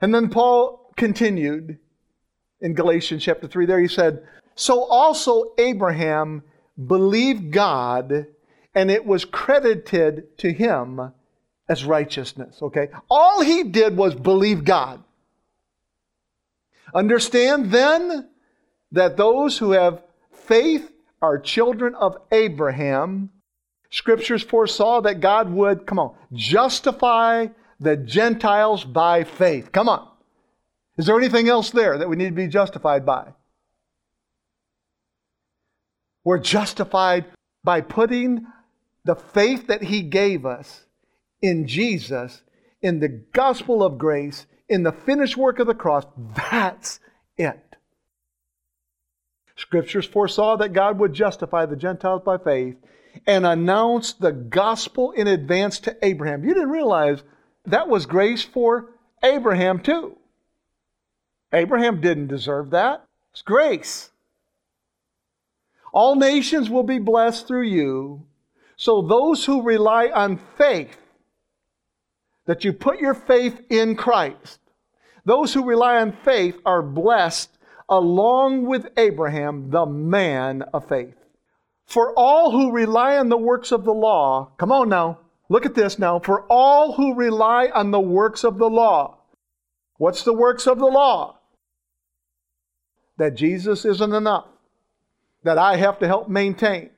[0.00, 1.78] And then Paul continued
[2.60, 3.66] in Galatians chapter 3.
[3.66, 6.42] There he said, So also Abraham
[6.86, 8.26] believed God,
[8.74, 11.12] and it was credited to him
[11.68, 12.58] as righteousness.
[12.60, 12.88] Okay?
[13.08, 15.02] All he did was believe God.
[16.94, 18.28] Understand then
[18.92, 20.02] that those who have
[20.32, 23.30] faith are children of Abraham.
[23.94, 27.46] Scriptures foresaw that God would, come on, justify
[27.78, 29.70] the Gentiles by faith.
[29.70, 30.08] Come on.
[30.98, 33.34] Is there anything else there that we need to be justified by?
[36.24, 37.26] We're justified
[37.62, 38.48] by putting
[39.04, 40.86] the faith that He gave us
[41.40, 42.42] in Jesus,
[42.82, 46.04] in the gospel of grace, in the finished work of the cross.
[46.34, 46.98] That's
[47.36, 47.76] it.
[49.54, 52.74] Scriptures foresaw that God would justify the Gentiles by faith
[53.26, 56.44] and announce the gospel in advance to Abraham.
[56.44, 57.22] You didn't realize
[57.66, 58.90] that was grace for
[59.22, 60.16] Abraham too.
[61.52, 63.06] Abraham didn't deserve that.
[63.32, 64.10] It's grace.
[65.92, 68.26] All nations will be blessed through you.
[68.76, 70.98] So those who rely on faith
[72.46, 74.58] that you put your faith in Christ.
[75.24, 77.50] Those who rely on faith are blessed
[77.88, 81.14] along with Abraham, the man of faith.
[81.86, 85.18] For all who rely on the works of the law, come on now,
[85.48, 86.18] look at this now.
[86.18, 89.18] For all who rely on the works of the law,
[89.98, 91.38] what's the works of the law?
[93.18, 94.46] That Jesus isn't enough,
[95.44, 96.90] that I have to help maintain,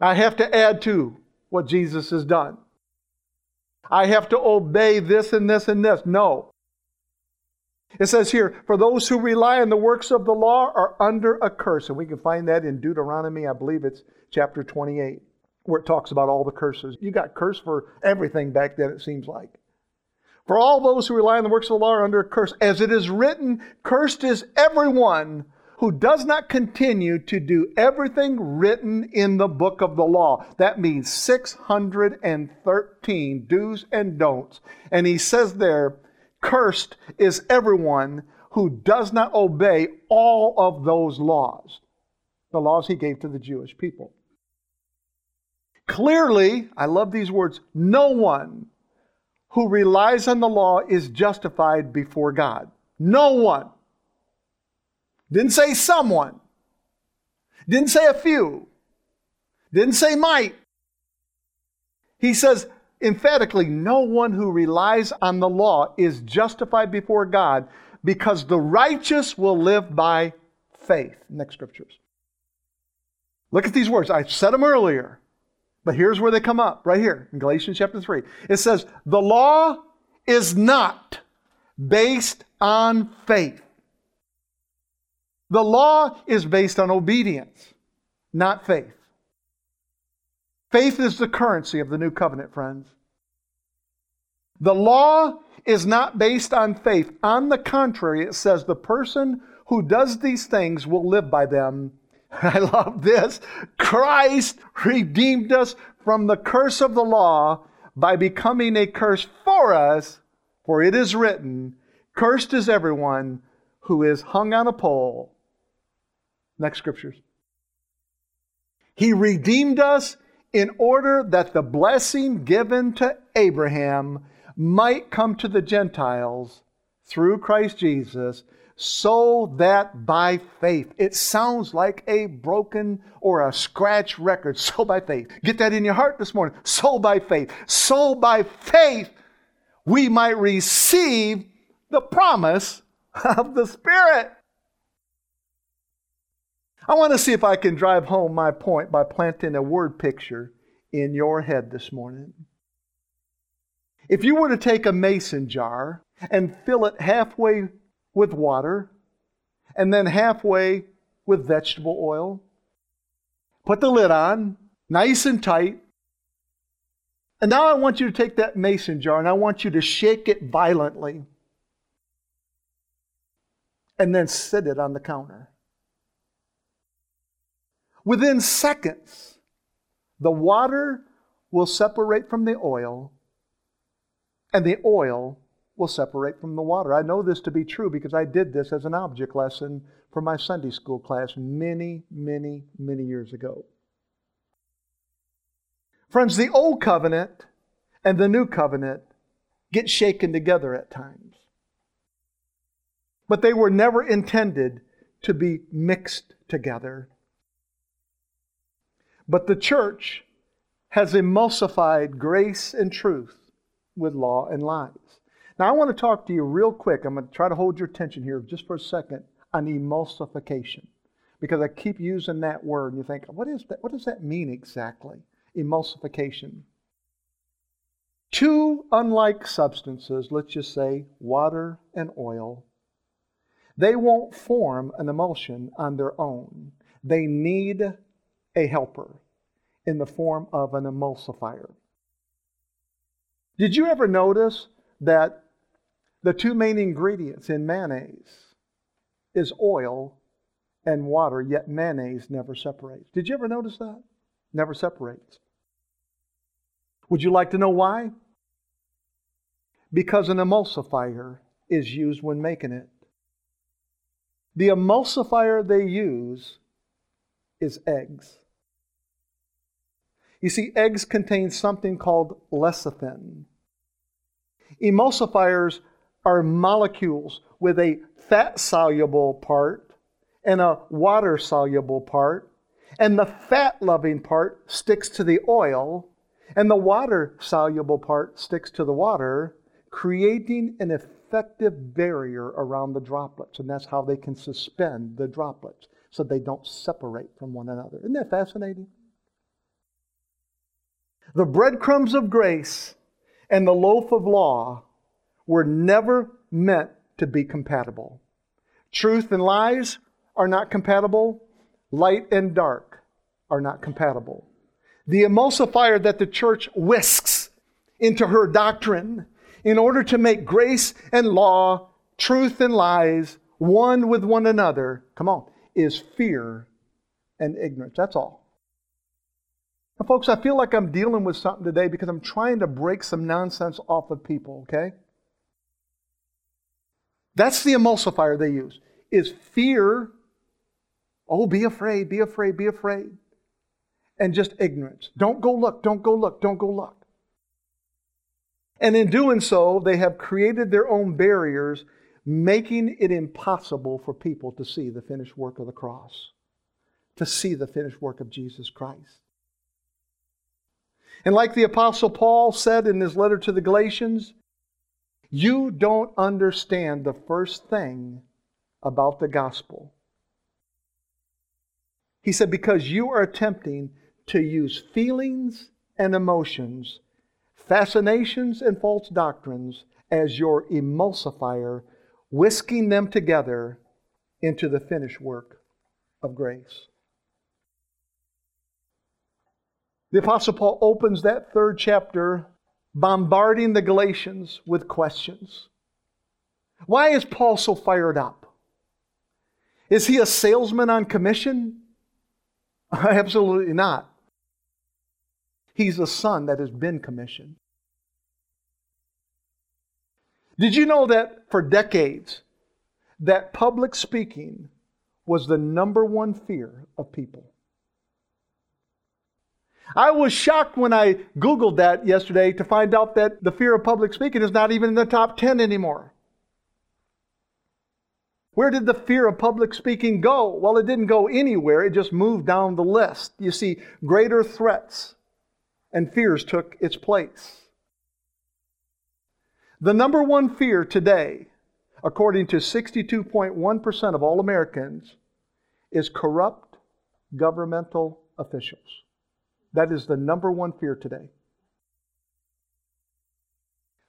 [0.00, 1.16] I have to add to
[1.48, 2.58] what Jesus has done.
[3.90, 6.02] I have to obey this and this and this.
[6.04, 6.50] No.
[7.98, 11.36] It says here, for those who rely on the works of the law are under
[11.36, 11.88] a curse.
[11.88, 15.20] And we can find that in Deuteronomy, I believe it's chapter 28,
[15.64, 16.96] where it talks about all the curses.
[17.00, 19.50] You got curse for everything back then, it seems like.
[20.46, 22.54] For all those who rely on the works of the law are under a curse.
[22.60, 25.46] As it is written, cursed is everyone
[25.78, 30.46] who does not continue to do everything written in the book of the law.
[30.58, 34.60] That means 613 do's and don'ts.
[34.90, 35.96] And he says there,
[36.46, 38.22] cursed is everyone
[38.52, 41.80] who does not obey all of those laws,
[42.52, 44.12] the laws he gave to the Jewish people.
[45.88, 48.66] Clearly, I love these words, no one
[49.50, 52.70] who relies on the law is justified before God.
[52.98, 53.68] No one.
[55.30, 56.38] Didn't say someone.
[57.68, 58.68] Didn't say a few.
[59.72, 60.54] Didn't say might.
[62.18, 62.68] He says
[63.00, 67.68] emphatically, no one who relies on the law is justified before God
[68.04, 70.32] because the righteous will live by
[70.80, 71.16] faith.
[71.28, 71.98] Next scriptures.
[73.52, 74.10] Look at these words.
[74.10, 75.20] I said them earlier,
[75.84, 78.22] but here's where they come up right here in Galatians chapter 3.
[78.48, 79.82] It says, The law
[80.26, 81.20] is not
[81.78, 83.62] based on faith.
[85.50, 87.72] The law is based on obedience,
[88.32, 88.95] not faith.
[90.70, 92.88] Faith is the currency of the new covenant, friends.
[94.60, 97.12] The law is not based on faith.
[97.22, 101.92] On the contrary, it says the person who does these things will live by them.
[102.30, 103.40] I love this.
[103.78, 107.64] Christ redeemed us from the curse of the law
[107.94, 110.20] by becoming a curse for us,
[110.64, 111.76] for it is written,
[112.14, 113.42] Cursed is everyone
[113.80, 115.36] who is hung on a pole
[116.58, 117.16] Next scriptures.
[118.94, 120.16] He redeemed us
[120.56, 124.24] in order that the blessing given to Abraham
[124.56, 126.62] might come to the Gentiles
[127.04, 128.42] through Christ Jesus,
[128.74, 134.56] so that by faith, it sounds like a broken or a scratch record.
[134.66, 135.28] So by faith.
[135.44, 136.58] Get that in your heart this morning.
[136.64, 137.52] So by faith.
[137.66, 139.10] So by faith,
[139.84, 141.44] we might receive
[141.90, 142.80] the promise
[143.36, 144.32] of the Spirit.
[146.88, 149.98] I want to see if I can drive home my point by planting a word
[149.98, 150.52] picture
[150.92, 152.32] in your head this morning.
[154.08, 157.68] If you were to take a mason jar and fill it halfway
[158.14, 158.90] with water
[159.74, 160.84] and then halfway
[161.26, 162.40] with vegetable oil,
[163.64, 164.56] put the lid on,
[164.88, 165.80] nice and tight,
[167.40, 169.80] and now I want you to take that mason jar and I want you to
[169.80, 171.24] shake it violently
[173.98, 175.50] and then set it on the counter.
[178.06, 179.36] Within seconds,
[180.20, 181.02] the water
[181.50, 183.12] will separate from the oil,
[184.52, 185.40] and the oil
[185.76, 186.94] will separate from the water.
[186.94, 189.82] I know this to be true because I did this as an object lesson
[190.12, 193.64] for my Sunday school class many, many, many years ago.
[196.08, 197.46] Friends, the old covenant
[198.04, 199.02] and the new covenant
[199.72, 201.34] get shaken together at times.
[203.28, 204.82] But they were never intended
[205.22, 207.08] to be mixed together.
[209.28, 210.24] But the church
[210.90, 213.50] has emulsified grace and truth
[213.96, 215.20] with law and lies.
[215.58, 217.04] Now, I want to talk to you real quick.
[217.04, 220.86] I'm going to try to hold your attention here just for a second on emulsification
[221.40, 223.82] because I keep using that word and you think, what, is that?
[223.82, 225.18] what does that mean exactly?
[225.56, 226.62] Emulsification.
[228.30, 232.64] Two unlike substances, let's just say water and oil,
[233.78, 236.72] they won't form an emulsion on their own.
[237.02, 237.96] They need
[238.56, 239.20] a helper
[239.84, 241.70] in the form of an emulsifier.
[243.58, 244.68] Did you ever notice
[245.00, 245.44] that
[246.22, 248.54] the two main ingredients in mayonnaise
[249.34, 250.18] is oil
[250.84, 253.08] and water, yet mayonnaise never separates?
[253.12, 254.02] Did you ever notice that?
[254.52, 255.38] Never separates.
[257.08, 258.10] Would you like to know why?
[259.92, 261.38] Because an emulsifier
[261.68, 262.88] is used when making it.
[264.54, 266.58] The emulsifier they use
[267.60, 268.38] is eggs.
[270.46, 273.46] You see, eggs contain something called lecithin.
[274.80, 275.80] Emulsifiers
[276.24, 279.90] are molecules with a fat soluble part
[280.44, 282.52] and a water soluble part,
[283.00, 286.10] and the fat loving part sticks to the oil,
[286.54, 289.56] and the water soluble part sticks to the water,
[289.90, 293.58] creating an effective barrier around the droplets.
[293.58, 297.98] And that's how they can suspend the droplets so they don't separate from one another.
[297.98, 298.86] Isn't that fascinating?
[301.34, 302.94] The breadcrumbs of grace
[303.50, 304.84] and the loaf of law
[305.46, 308.20] were never meant to be compatible.
[308.92, 309.98] Truth and lies
[310.36, 311.42] are not compatible,
[311.90, 313.02] light and dark
[313.50, 314.46] are not compatible.
[315.06, 317.50] The emulsifier that the church whisks
[317.98, 319.26] into her doctrine
[319.64, 325.28] in order to make grace and law, truth and lies, one with one another, come
[325.28, 326.66] on, is fear
[327.38, 327.94] and ignorance.
[327.96, 328.45] That's all.
[329.98, 333.02] Now, folks, I feel like I'm dealing with something today because I'm trying to break
[333.02, 334.94] some nonsense off of people, okay?
[337.34, 338.80] That's the emulsifier they use.
[339.10, 340.10] Is fear,
[341.28, 343.16] oh, be afraid, be afraid, be afraid.
[344.18, 345.10] And just ignorance.
[345.16, 347.06] Don't go look, don't go look, don't go look.
[348.80, 351.84] And in doing so, they have created their own barriers,
[352.24, 356.30] making it impossible for people to see the finished work of the cross,
[357.16, 359.20] to see the finished work of Jesus Christ.
[361.24, 364.34] And like the Apostle Paul said in his letter to the Galatians,
[365.30, 368.22] you don't understand the first thing
[368.82, 369.92] about the gospel.
[372.22, 373.90] He said, because you are attempting
[374.26, 377.00] to use feelings and emotions,
[377.54, 381.82] fascinations and false doctrines as your emulsifier,
[382.30, 383.78] whisking them together
[384.40, 385.58] into the finished work
[386.22, 386.86] of grace.
[390.16, 392.46] The Apostle Paul opens that third chapter
[392.94, 395.68] bombarding the Galatians with questions.
[396.86, 398.50] Why is Paul so fired up?
[399.90, 401.82] Is he a salesman on commission?
[402.92, 404.10] Absolutely not.
[405.74, 407.56] He's a son that has been commissioned.
[410.58, 412.40] Did you know that for decades
[413.20, 414.70] that public speaking
[415.26, 417.52] was the number one fear of people?
[419.94, 423.84] I was shocked when I Googled that yesterday to find out that the fear of
[423.84, 426.12] public speaking is not even in the top 10 anymore.
[428.52, 430.48] Where did the fear of public speaking go?
[430.48, 433.34] Well, it didn't go anywhere, it just moved down the list.
[433.38, 435.14] You see, greater threats
[435.92, 437.60] and fears took its place.
[439.80, 441.48] The number one fear today,
[442.02, 445.16] according to 62.1% of all Americans,
[445.92, 446.78] is corrupt
[447.36, 449.02] governmental officials.
[449.72, 451.30] That is the number one fear today.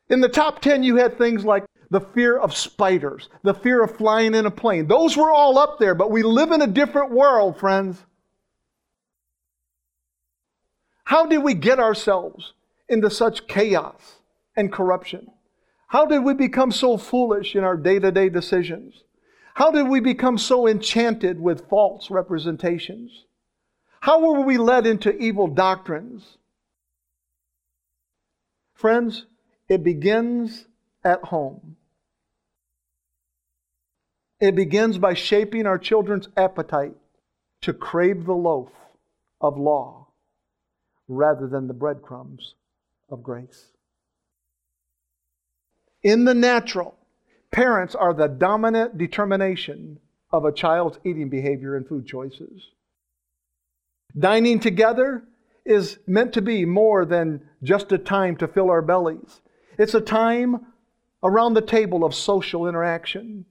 [0.09, 3.97] In the top 10, you had things like the fear of spiders, the fear of
[3.97, 4.87] flying in a plane.
[4.87, 8.03] Those were all up there, but we live in a different world, friends.
[11.05, 12.53] How did we get ourselves
[12.89, 14.19] into such chaos
[14.55, 15.27] and corruption?
[15.87, 19.03] How did we become so foolish in our day to day decisions?
[19.53, 23.26] How did we become so enchanted with false representations?
[23.99, 26.37] How were we led into evil doctrines?
[28.73, 29.25] Friends,
[29.67, 30.67] it begins
[31.03, 31.75] at home.
[34.39, 36.95] It begins by shaping our children's appetite
[37.61, 38.69] to crave the loaf
[39.41, 40.07] of law
[41.07, 42.53] rather than the breadcrumbs
[43.09, 43.71] of grace.
[46.03, 46.95] In the natural,
[47.51, 49.99] parents are the dominant determination
[50.31, 52.69] of a child's eating behavior and food choices.
[54.17, 55.23] Dining together
[55.65, 59.41] is meant to be more than just a time to fill our bellies.
[59.77, 60.65] It's a time
[61.23, 63.45] around the table of social interaction.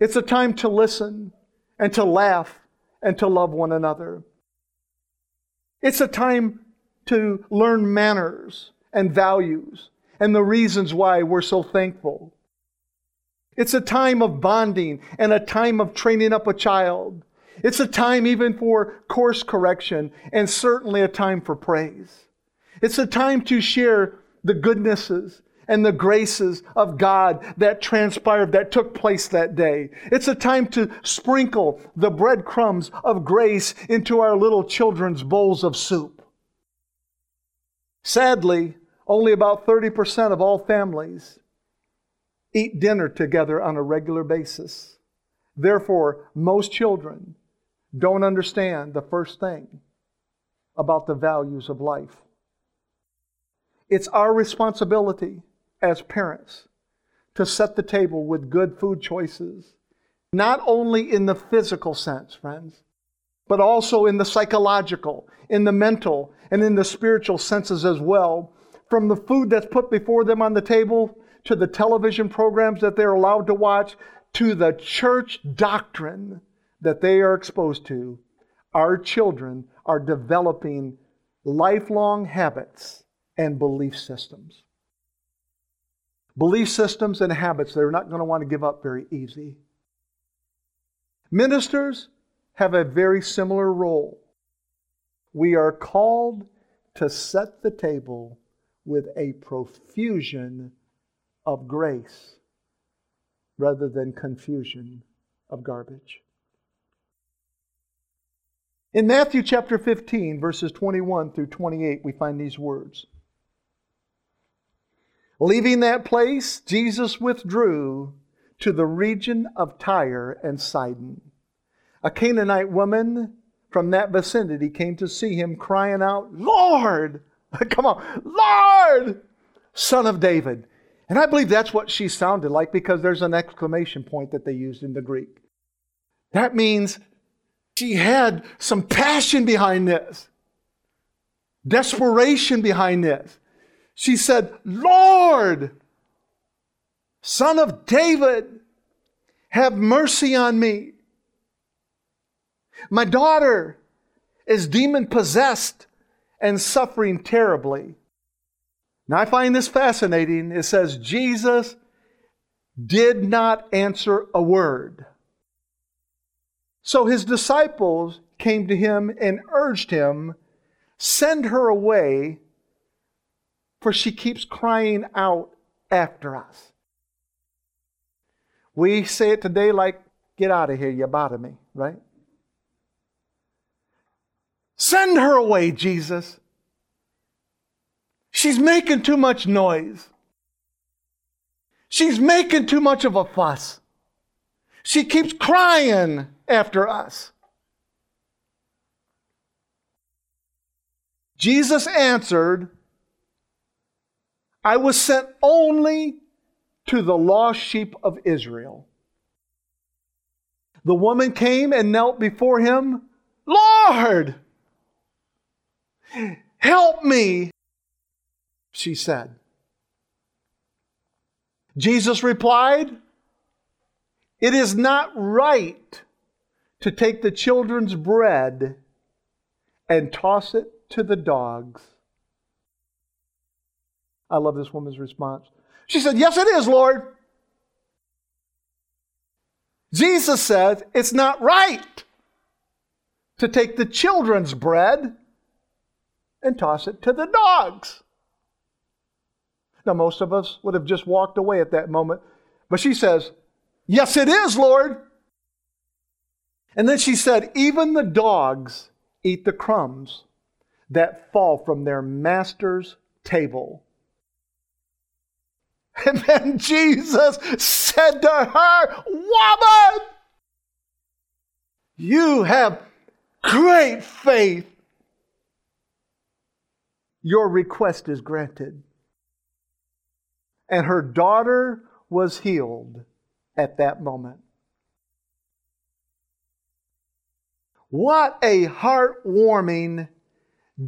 [0.00, 1.32] It's a time to listen
[1.78, 2.58] and to laugh
[3.02, 4.22] and to love one another.
[5.82, 6.60] It's a time
[7.06, 12.34] to learn manners and values and the reasons why we're so thankful.
[13.56, 17.22] It's a time of bonding and a time of training up a child.
[17.62, 22.26] It's a time even for course correction and certainly a time for praise.
[22.82, 28.72] It's a time to share the goodnesses and the graces of God that transpired, that
[28.72, 29.90] took place that day.
[30.06, 35.76] It's a time to sprinkle the breadcrumbs of grace into our little children's bowls of
[35.76, 36.24] soup.
[38.02, 41.38] Sadly, only about 30% of all families
[42.52, 44.96] eat dinner together on a regular basis.
[45.56, 47.36] Therefore, most children
[47.96, 49.80] don't understand the first thing
[50.76, 52.22] about the values of life.
[53.88, 55.42] It's our responsibility
[55.82, 56.68] as parents
[57.34, 59.74] to set the table with good food choices,
[60.32, 62.82] not only in the physical sense, friends,
[63.48, 68.52] but also in the psychological, in the mental, and in the spiritual senses as well.
[68.88, 72.96] From the food that's put before them on the table to the television programs that
[72.96, 73.96] they're allowed to watch
[74.34, 76.40] to the church doctrine
[76.80, 78.18] that they are exposed to,
[78.74, 80.96] our children are developing
[81.44, 83.04] lifelong habits
[83.36, 84.62] and belief systems.
[86.38, 89.56] belief systems and habits they're not going to want to give up very easy.
[91.30, 92.08] Ministers
[92.54, 94.20] have a very similar role.
[95.32, 96.46] We are called
[96.94, 98.38] to set the table
[98.84, 100.72] with a profusion
[101.46, 102.36] of grace
[103.58, 105.02] rather than confusion
[105.50, 106.20] of garbage.
[108.92, 113.06] In Matthew chapter 15, verses 21 through 28, we find these words.
[115.38, 118.14] Leaving that place, Jesus withdrew
[118.58, 121.20] to the region of Tyre and Sidon.
[122.02, 123.36] A Canaanite woman
[123.70, 127.22] from that vicinity came to see him, crying out, Lord,
[127.70, 129.22] come on, Lord,
[129.72, 130.64] son of David.
[131.08, 134.52] And I believe that's what she sounded like because there's an exclamation point that they
[134.52, 135.38] used in the Greek.
[136.32, 136.98] That means
[137.80, 140.28] she had some passion behind this,
[141.66, 143.38] desperation behind this.
[143.94, 145.70] She said, Lord,
[147.22, 148.60] son of David,
[149.48, 150.92] have mercy on me.
[152.90, 153.78] My daughter
[154.46, 155.86] is demon possessed
[156.38, 157.94] and suffering terribly.
[159.08, 160.52] Now, I find this fascinating.
[160.52, 161.76] It says, Jesus
[162.78, 165.06] did not answer a word.
[166.82, 170.34] So his disciples came to him and urged him,
[170.98, 172.38] Send her away,
[173.80, 175.50] for she keeps crying out
[175.90, 176.72] after us.
[178.74, 180.02] We say it today like,
[180.36, 181.98] Get out of here, you bother me, right?
[184.76, 186.40] Send her away, Jesus.
[188.30, 190.08] She's making too much noise.
[191.90, 193.80] She's making too much of a fuss.
[194.82, 197.32] She keeps crying after us.
[201.38, 202.68] Jesus answered,
[204.62, 206.16] I was sent only
[206.86, 208.86] to the lost sheep of Israel.
[210.84, 213.02] The woman came and knelt before him.
[213.46, 214.34] Lord,
[216.58, 217.50] help me,
[218.72, 219.34] she said.
[221.76, 222.90] Jesus replied,
[224.40, 226.02] It is not right
[226.80, 228.76] to take the children's bread
[229.88, 231.82] and toss it to the dogs.
[234.30, 235.46] I love this woman's response.
[235.86, 237.02] She said, Yes, it is, Lord.
[239.92, 242.04] Jesus said, It's not right
[243.38, 245.16] to take the children's bread
[246.42, 248.02] and toss it to the dogs.
[249.84, 252.20] Now, most of us would have just walked away at that moment.
[252.68, 253.32] But she says,
[253.86, 254.98] Yes, it is, Lord.
[256.76, 258.90] And then she said, Even the dogs
[259.22, 260.24] eat the crumbs
[260.88, 263.82] that fall from their master's table.
[266.06, 270.06] And then Jesus said to her, Woman,
[271.98, 272.80] you have
[273.42, 274.66] great faith.
[277.22, 278.82] Your request is granted.
[280.70, 283.04] And her daughter was healed
[283.56, 284.38] at that moment.
[287.90, 290.08] What a heartwarming,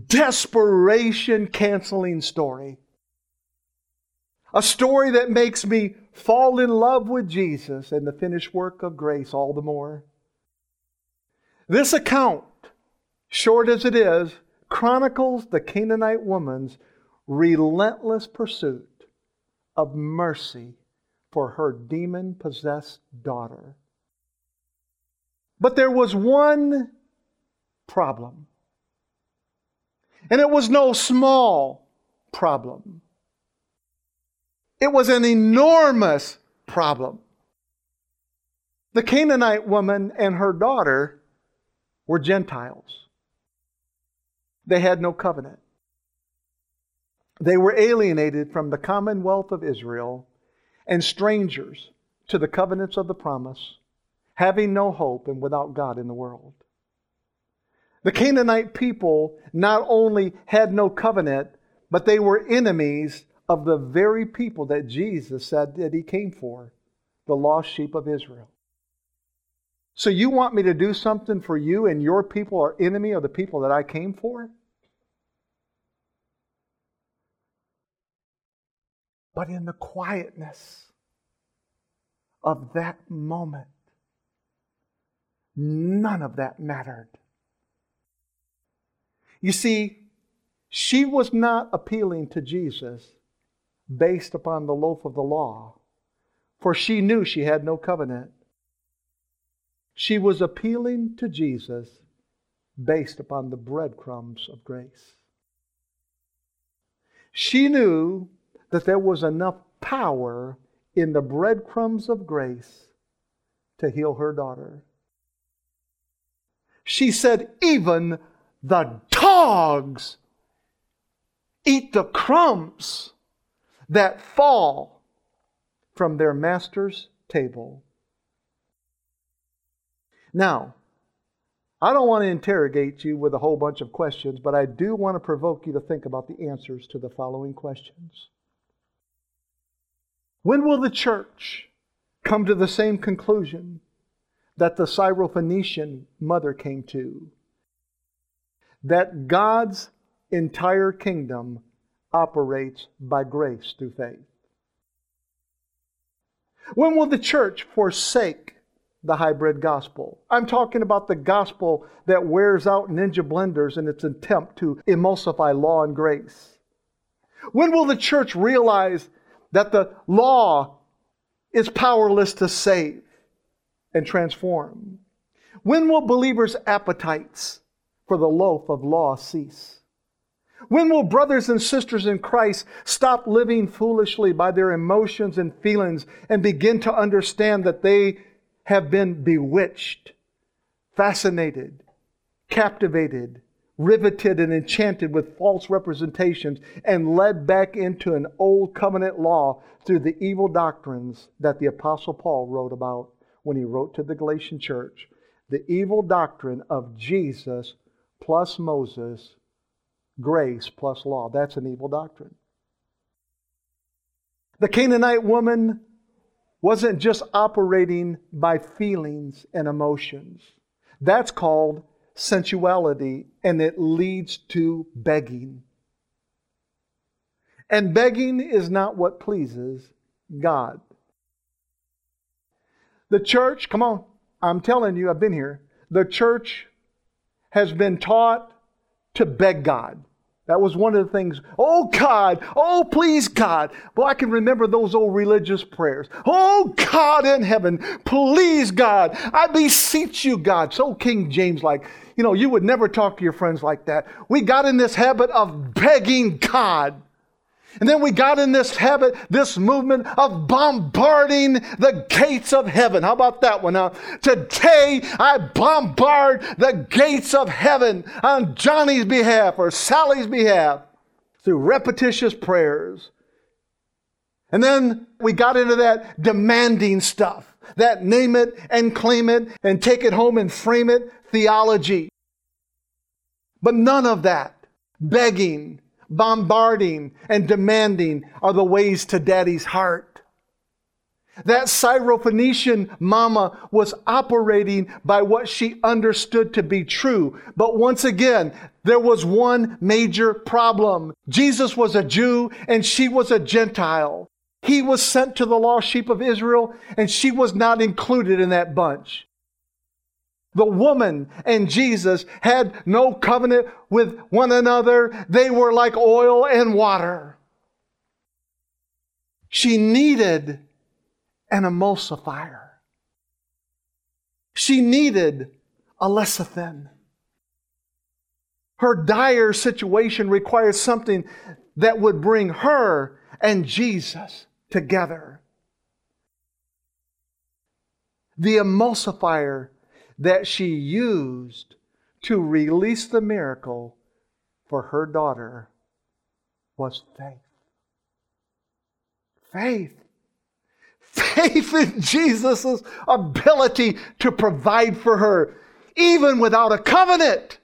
[0.06, 2.78] desperation canceling story.
[4.54, 8.96] A story that makes me fall in love with Jesus and the finished work of
[8.96, 10.04] grace all the more.
[11.68, 12.44] This account,
[13.28, 14.32] short as it is,
[14.68, 16.78] chronicles the Canaanite woman's
[17.26, 19.06] relentless pursuit
[19.76, 20.74] of mercy
[21.32, 23.76] for her demon possessed daughter.
[25.62, 26.90] But there was one
[27.86, 28.48] problem.
[30.28, 31.86] And it was no small
[32.32, 33.00] problem.
[34.80, 37.20] It was an enormous problem.
[38.94, 41.22] The Canaanite woman and her daughter
[42.08, 43.06] were Gentiles.
[44.66, 45.60] They had no covenant.
[47.40, 50.26] They were alienated from the commonwealth of Israel
[50.88, 51.90] and strangers
[52.26, 53.76] to the covenants of the promise,
[54.34, 56.54] having no hope and without God in the world.
[58.04, 61.50] The Canaanite people not only had no covenant,
[61.90, 66.72] but they were enemies of the very people that Jesus said that he came for,
[67.26, 68.48] the lost sheep of Israel.
[69.94, 73.22] So you want me to do something for you and your people are enemy of
[73.22, 74.50] the people that I came for?
[79.34, 80.86] But in the quietness
[82.42, 83.68] of that moment,
[85.56, 87.08] none of that mattered.
[89.40, 89.98] You see,
[90.68, 93.16] she was not appealing to Jesus
[93.94, 95.74] based upon the loaf of the law,
[96.60, 98.30] for she knew she had no covenant.
[99.94, 101.88] She was appealing to Jesus
[102.82, 105.16] based upon the breadcrumbs of grace.
[107.32, 108.28] She knew
[108.70, 110.56] that there was enough power
[110.94, 112.86] in the breadcrumbs of grace
[113.78, 114.82] to heal her daughter.
[116.84, 118.18] She said, Even
[118.62, 120.16] the dogs
[121.64, 123.12] eat the crumbs
[123.88, 125.02] that fall
[125.94, 127.82] from their master's table.
[130.32, 130.74] Now,
[131.80, 134.94] I don't want to interrogate you with a whole bunch of questions, but I do
[134.94, 138.28] want to provoke you to think about the answers to the following questions.
[140.42, 141.68] When will the church
[142.24, 143.80] come to the same conclusion
[144.56, 147.30] that the Syrophoenician mother came to?
[148.84, 149.90] That God's
[150.30, 151.60] entire kingdom
[152.12, 154.18] operates by grace through faith.
[156.74, 158.54] When will the church forsake
[159.04, 160.20] the hybrid gospel?
[160.30, 165.58] I'm talking about the gospel that wears out ninja blenders in its attempt to emulsify
[165.58, 166.58] law and grace.
[167.52, 169.08] When will the church realize
[169.52, 170.78] that the law
[171.52, 173.02] is powerless to save
[173.94, 174.98] and transform?
[175.62, 177.60] When will believers' appetites
[178.08, 179.80] for the loaf of law cease?
[180.68, 186.06] When will brothers and sisters in Christ stop living foolishly by their emotions and feelings
[186.28, 188.18] and begin to understand that they
[188.64, 190.12] have been bewitched,
[190.96, 191.82] fascinated,
[192.48, 193.42] captivated,
[193.76, 199.98] riveted, and enchanted with false representations and led back into an old covenant law through
[199.98, 203.10] the evil doctrines that the Apostle Paul wrote about
[203.42, 205.08] when he wrote to the Galatian church?
[205.48, 207.74] The evil doctrine of Jesus
[208.22, 209.34] plus Moses
[210.20, 211.30] grace plus law.
[211.32, 212.34] That's an evil doctrine.
[214.60, 215.80] The Canaanite woman
[216.60, 220.42] wasn't just operating by feelings and emotions.
[221.00, 221.82] That's called
[222.14, 225.64] sensuality, and it leads to begging.
[227.68, 229.88] And begging is not what pleases
[230.38, 230.80] God.
[233.12, 234.04] The church, come on,
[234.40, 235.60] I'm telling you, I've been here.
[235.90, 236.66] The church
[237.50, 238.50] has been taught
[239.16, 240.02] to beg God.
[240.46, 241.38] That was one of the things.
[241.58, 243.70] Oh God, oh please God.
[243.94, 246.08] Well, I can remember those old religious prayers.
[246.24, 250.72] Oh God in heaven, please God, I beseech you, God.
[250.72, 251.84] So King James, like,
[252.16, 254.06] you know, you would never talk to your friends like that.
[254.30, 257.02] We got in this habit of begging God.
[257.80, 263.02] And then we got in this habit, this movement of bombarding the gates of heaven.
[263.02, 263.72] How about that one?
[263.72, 270.82] Now, today I bombard the gates of heaven on Johnny's behalf or Sally's behalf
[271.42, 273.10] through repetitious prayers.
[274.50, 279.82] And then we got into that demanding stuff, that name it and claim it and
[279.82, 282.10] take it home and frame it theology.
[283.62, 284.66] But none of that
[285.00, 285.80] begging,
[286.16, 290.12] bombarding, and demanding are the ways to daddy's heart.
[291.46, 297.40] That Syrophoenician mama was operating by what she understood to be true.
[297.56, 298.52] But once again,
[298.84, 301.14] there was one major problem.
[301.28, 304.30] Jesus was a Jew and she was a Gentile.
[304.60, 308.50] He was sent to the lost sheep of Israel and she was not included in
[308.50, 309.26] that bunch.
[310.54, 315.26] The woman and Jesus had no covenant with one another.
[315.28, 317.38] They were like oil and water.
[319.48, 320.60] She needed
[321.50, 322.60] an emulsifier.
[324.54, 325.50] She needed
[326.00, 326.88] a lecithin.
[328.76, 331.24] Her dire situation required something
[331.76, 335.40] that would bring her and Jesus together.
[338.36, 339.68] The emulsifier
[340.22, 341.74] that she used
[342.22, 343.96] to release the miracle
[344.68, 345.68] for her daughter
[346.76, 347.38] was faith.
[349.52, 349.92] Faith.
[351.00, 355.54] Faith in Jesus' ability to provide for her,
[355.96, 357.58] even without a covenant.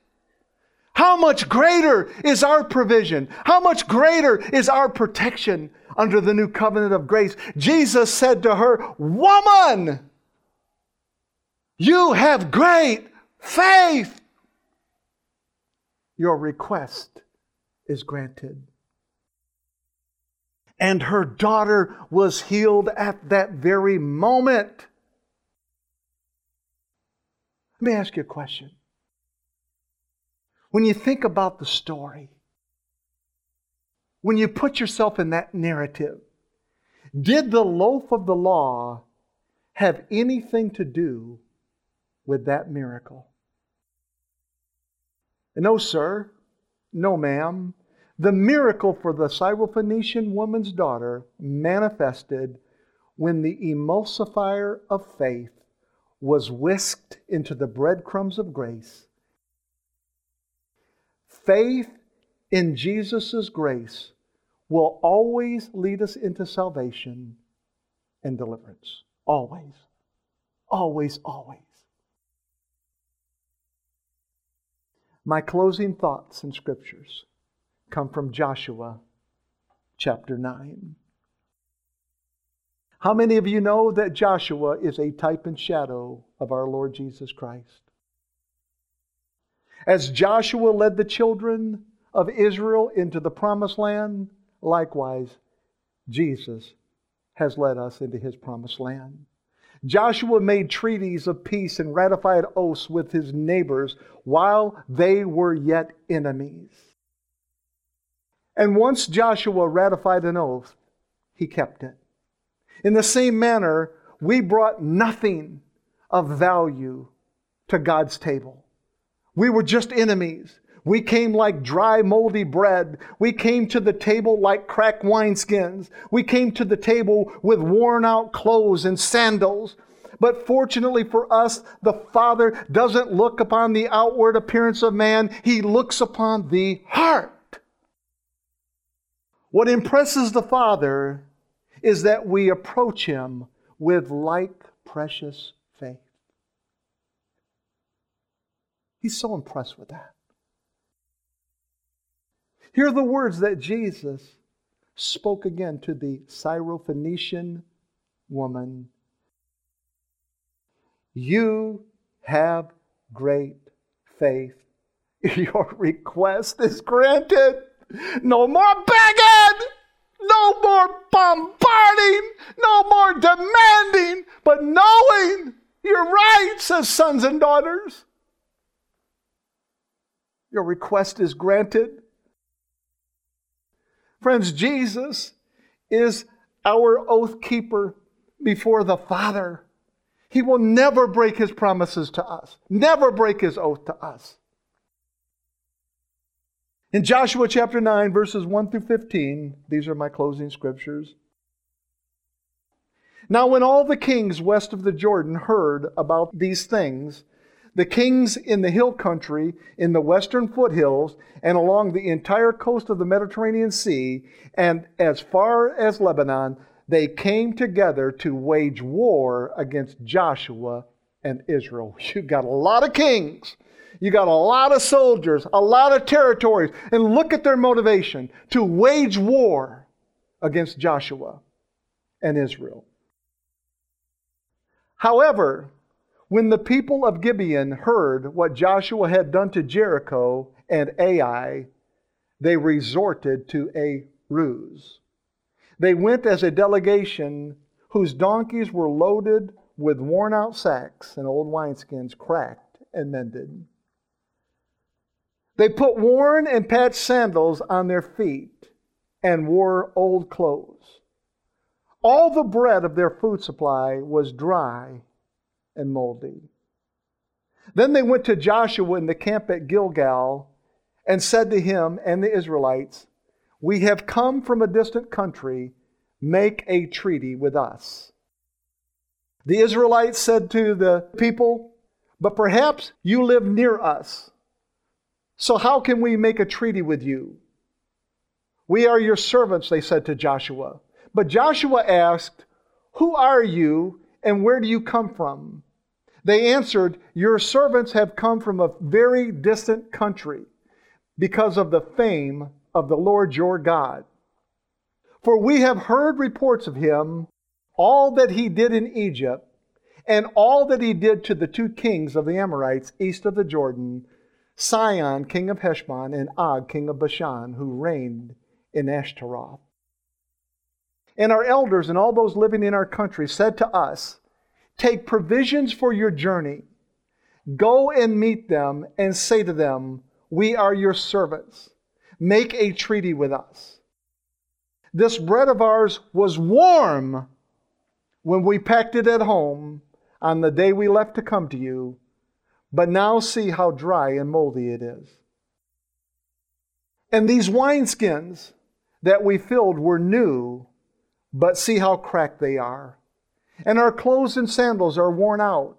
[0.93, 3.29] How much greater is our provision?
[3.45, 7.37] How much greater is our protection under the new covenant of grace?
[7.57, 10.08] Jesus said to her, Woman,
[11.79, 13.07] you have great
[13.39, 14.21] faith.
[16.17, 17.23] Your request
[17.87, 18.65] is granted.
[20.81, 24.87] And her daughter was healed at that very moment.
[27.81, 28.73] Let me ask you a question.
[30.71, 32.31] When you think about the story,
[34.21, 36.19] when you put yourself in that narrative,
[37.19, 39.05] did the loaf of the law
[39.75, 41.39] have anything to do
[42.29, 43.27] with that miracle?
[45.57, 46.31] No, sir.
[46.93, 47.73] No, ma'am.
[48.19, 52.59] The miracle for the Syrophoenician woman's daughter manifested
[53.17, 55.53] when the emulsifier of faith
[56.21, 59.07] was whisked into the breadcrumbs of grace.
[61.47, 61.89] Faith
[62.51, 64.13] in Jesus' grace
[64.69, 67.37] will always lead us into salvation
[68.23, 69.03] and deliverance.
[69.25, 69.73] Always.
[70.71, 71.68] Always, always.
[75.29, 77.27] My closing thoughts and scriptures
[77.91, 78.99] come from Joshua
[79.99, 80.95] chapter 9.
[83.01, 86.95] How many of you know that Joshua is a type and shadow of our Lord
[86.95, 87.83] Jesus Christ?
[89.87, 94.29] As Joshua led the children of Israel into the promised land,
[94.63, 95.29] likewise,
[96.09, 96.73] Jesus
[97.35, 99.27] has led us into his promised land.
[99.85, 105.91] Joshua made treaties of peace and ratified oaths with his neighbors while they were yet
[106.11, 106.71] enemies.
[108.57, 110.75] And once Joshua ratified an oath,
[111.35, 111.95] he kept it.
[112.83, 115.63] In the same manner, we brought nothing
[116.11, 117.09] of value
[117.69, 118.65] to God's table.
[119.37, 120.59] We were just enemies.
[120.89, 122.97] We came like dry, moldy bread.
[123.19, 125.91] We came to the table like cracked wineskins.
[126.11, 129.77] We came to the table with worn out clothes and sandals.
[130.19, 135.61] But fortunately for us, the Father doesn't look upon the outward appearance of man, He
[135.61, 137.59] looks upon the heart.
[139.51, 141.23] What impresses the Father
[141.83, 145.99] is that we approach Him with like precious faith.
[149.01, 150.15] He's so impressed with that.
[152.75, 154.37] Hear the words that Jesus
[154.95, 157.63] spoke again to the Syrophoenician
[158.29, 158.89] woman.
[161.15, 161.85] You
[162.23, 162.71] have
[163.13, 163.57] great
[164.19, 164.55] faith.
[165.37, 167.63] Your request is granted.
[168.23, 169.67] No more begging,
[170.21, 178.05] no more bombarding, no more demanding, but knowing your rights as sons and daughters.
[180.51, 182.03] Your request is granted.
[184.21, 185.33] Friends, Jesus
[185.91, 186.25] is
[186.65, 187.95] our oath keeper
[188.43, 189.65] before the Father.
[190.29, 194.37] He will never break his promises to us, never break his oath to us.
[196.93, 201.15] In Joshua chapter 9, verses 1 through 15, these are my closing scriptures.
[203.29, 207.25] Now, when all the kings west of the Jordan heard about these things,
[207.79, 212.91] the kings in the hill country, in the western foothills, and along the entire coast
[212.91, 214.25] of the Mediterranean Sea,
[214.55, 216.57] and as far as Lebanon,
[216.89, 220.87] they came together to wage war against Joshua
[221.23, 221.97] and Israel.
[222.17, 223.57] You got a lot of kings.
[224.01, 226.73] You got a lot of soldiers, a lot of territories.
[226.91, 229.87] And look at their motivation to wage war
[230.43, 231.39] against Joshua
[232.23, 232.85] and Israel.
[234.97, 235.71] However,
[236.29, 241.67] when the people of Gibeon heard what Joshua had done to Jericho and Ai,
[242.41, 245.01] they resorted to a ruse.
[245.79, 247.57] They went as a delegation
[247.91, 253.65] whose donkeys were loaded with worn out sacks and old wineskins cracked and mended.
[255.57, 258.69] They put worn and patched sandals on their feet
[259.23, 261.01] and wore old clothes.
[262.03, 265.03] All the bread of their food supply was dry
[265.79, 266.43] and moldy.
[267.75, 270.51] Then they went to Joshua in the camp at Gilgal
[271.07, 273.07] and said to him and the Israelites,
[273.61, 275.73] We have come from a distant country,
[276.21, 278.13] make a treaty with us.
[279.47, 281.73] The Israelites said to the people,
[282.21, 284.31] But perhaps you live near us.
[285.37, 287.37] So how can we make a treaty with you?
[288.67, 290.81] We are your servants, they said to Joshua.
[291.15, 292.45] But Joshua asked,
[292.95, 295.63] Who are you and where do you come from?
[296.29, 300.43] They answered, Your servants have come from a very distant country
[301.19, 304.05] because of the fame of the Lord your God.
[305.23, 307.29] For we have heard reports of him,
[307.77, 309.49] all that he did in Egypt,
[310.07, 313.43] and all that he did to the two kings of the Amorites east of the
[313.43, 314.05] Jordan,
[314.55, 318.35] Sihon, king of Heshbon, and Og, king of Bashan, who reigned
[318.75, 319.61] in Ashtaroth.
[321.17, 324.21] And our elders and all those living in our country said to us,
[324.79, 326.63] Take provisions for your journey.
[327.57, 331.71] Go and meet them and say to them, We are your servants.
[332.21, 333.81] Make a treaty with us.
[334.95, 337.29] This bread of ours was warm
[338.23, 339.83] when we packed it at home
[340.21, 341.99] on the day we left to come to you,
[342.73, 345.09] but now see how dry and moldy it is.
[347.11, 348.53] And these wineskins
[349.03, 350.67] that we filled were new,
[351.33, 352.98] but see how cracked they are.
[353.65, 355.77] And our clothes and sandals are worn out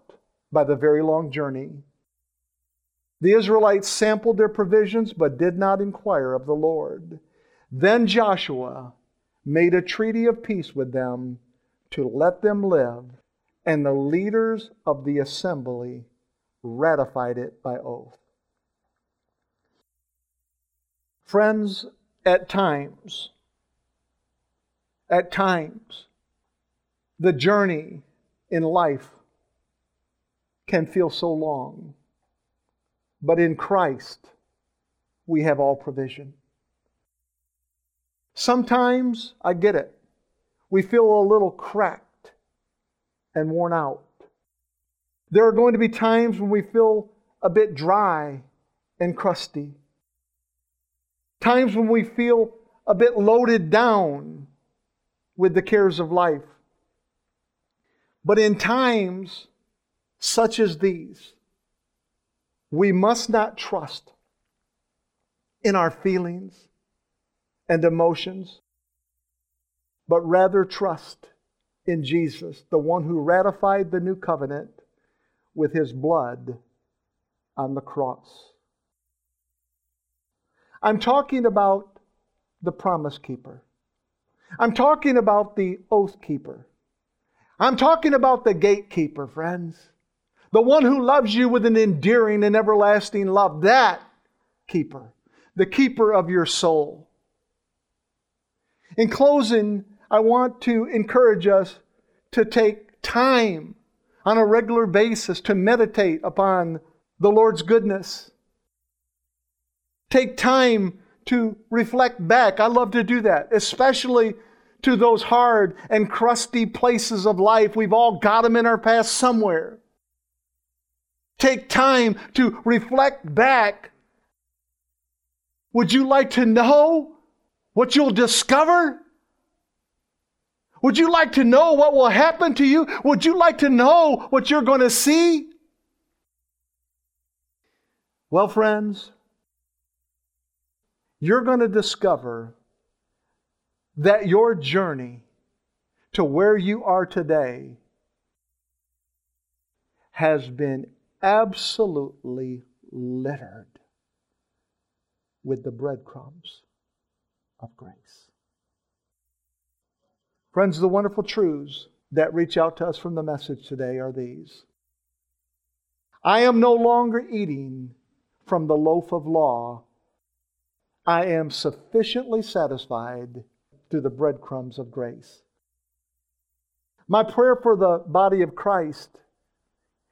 [0.51, 1.83] by the very long journey.
[3.21, 7.19] The Israelites sampled their provisions, but did not inquire of the Lord.
[7.71, 8.93] Then Joshua
[9.45, 11.39] made a treaty of peace with them
[11.91, 13.05] to let them live,
[13.65, 16.05] and the leaders of the assembly
[16.63, 18.17] ratified it by oath.
[21.25, 21.85] Friends,
[22.25, 23.29] at times,
[25.09, 26.05] at times,
[27.19, 28.01] the journey
[28.49, 29.09] in life
[30.67, 31.93] can feel so long.
[33.21, 34.29] But in Christ,
[35.27, 36.33] we have all provision.
[38.33, 39.93] Sometimes, I get it,
[40.69, 42.31] we feel a little cracked
[43.35, 44.03] and worn out.
[45.31, 47.09] There are going to be times when we feel
[47.41, 48.41] a bit dry
[48.99, 49.73] and crusty.
[51.41, 52.51] Times when we feel
[52.87, 54.47] a bit loaded down
[55.37, 56.41] with the cares of life.
[58.29, 59.47] But in times
[60.19, 61.33] such as these,
[62.69, 64.11] we must not trust
[65.63, 66.67] in our feelings
[67.67, 68.59] and emotions,
[70.07, 71.29] but rather trust
[71.87, 74.83] in Jesus, the one who ratified the new covenant
[75.55, 76.59] with his blood
[77.57, 78.51] on the cross.
[80.83, 81.97] I'm talking about
[82.61, 83.63] the promise keeper.
[84.59, 86.67] I'm talking about the oath keeper.
[87.59, 89.89] I'm talking about the gatekeeper, friends.
[90.51, 93.61] The one who loves you with an endearing and everlasting love.
[93.61, 94.01] That
[94.67, 95.13] keeper.
[95.55, 97.09] The keeper of your soul.
[98.97, 101.79] In closing, I want to encourage us
[102.31, 103.75] to take time
[104.25, 106.79] on a regular basis to meditate upon
[107.19, 108.31] the Lord's goodness.
[110.09, 112.59] Take time to reflect back.
[112.59, 114.33] I love to do that, especially
[114.81, 117.75] to those hard and crusty places of life.
[117.75, 119.79] We've all got them in our past somewhere.
[121.37, 123.91] Take time to reflect back.
[125.73, 127.15] Would you like to know
[127.73, 128.99] what you'll discover?
[130.81, 132.87] Would you like to know what will happen to you?
[133.03, 135.49] Would you like to know what you're going to see?
[138.29, 139.11] Well, friends,
[141.19, 142.55] you're going to discover
[143.99, 145.21] that your journey
[146.13, 147.77] to where you are today
[150.11, 150.87] has been
[151.21, 153.67] absolutely littered
[155.43, 156.61] with the breadcrumbs
[157.59, 158.29] of grace.
[160.53, 164.63] Friends, the wonderful truths that reach out to us from the message today are these
[166.23, 167.95] I am no longer eating
[168.47, 169.83] from the loaf of law.
[171.05, 173.43] I am sufficiently satisfied
[173.89, 175.41] through the breadcrumbs of grace.
[177.07, 179.09] My prayer for the body of Christ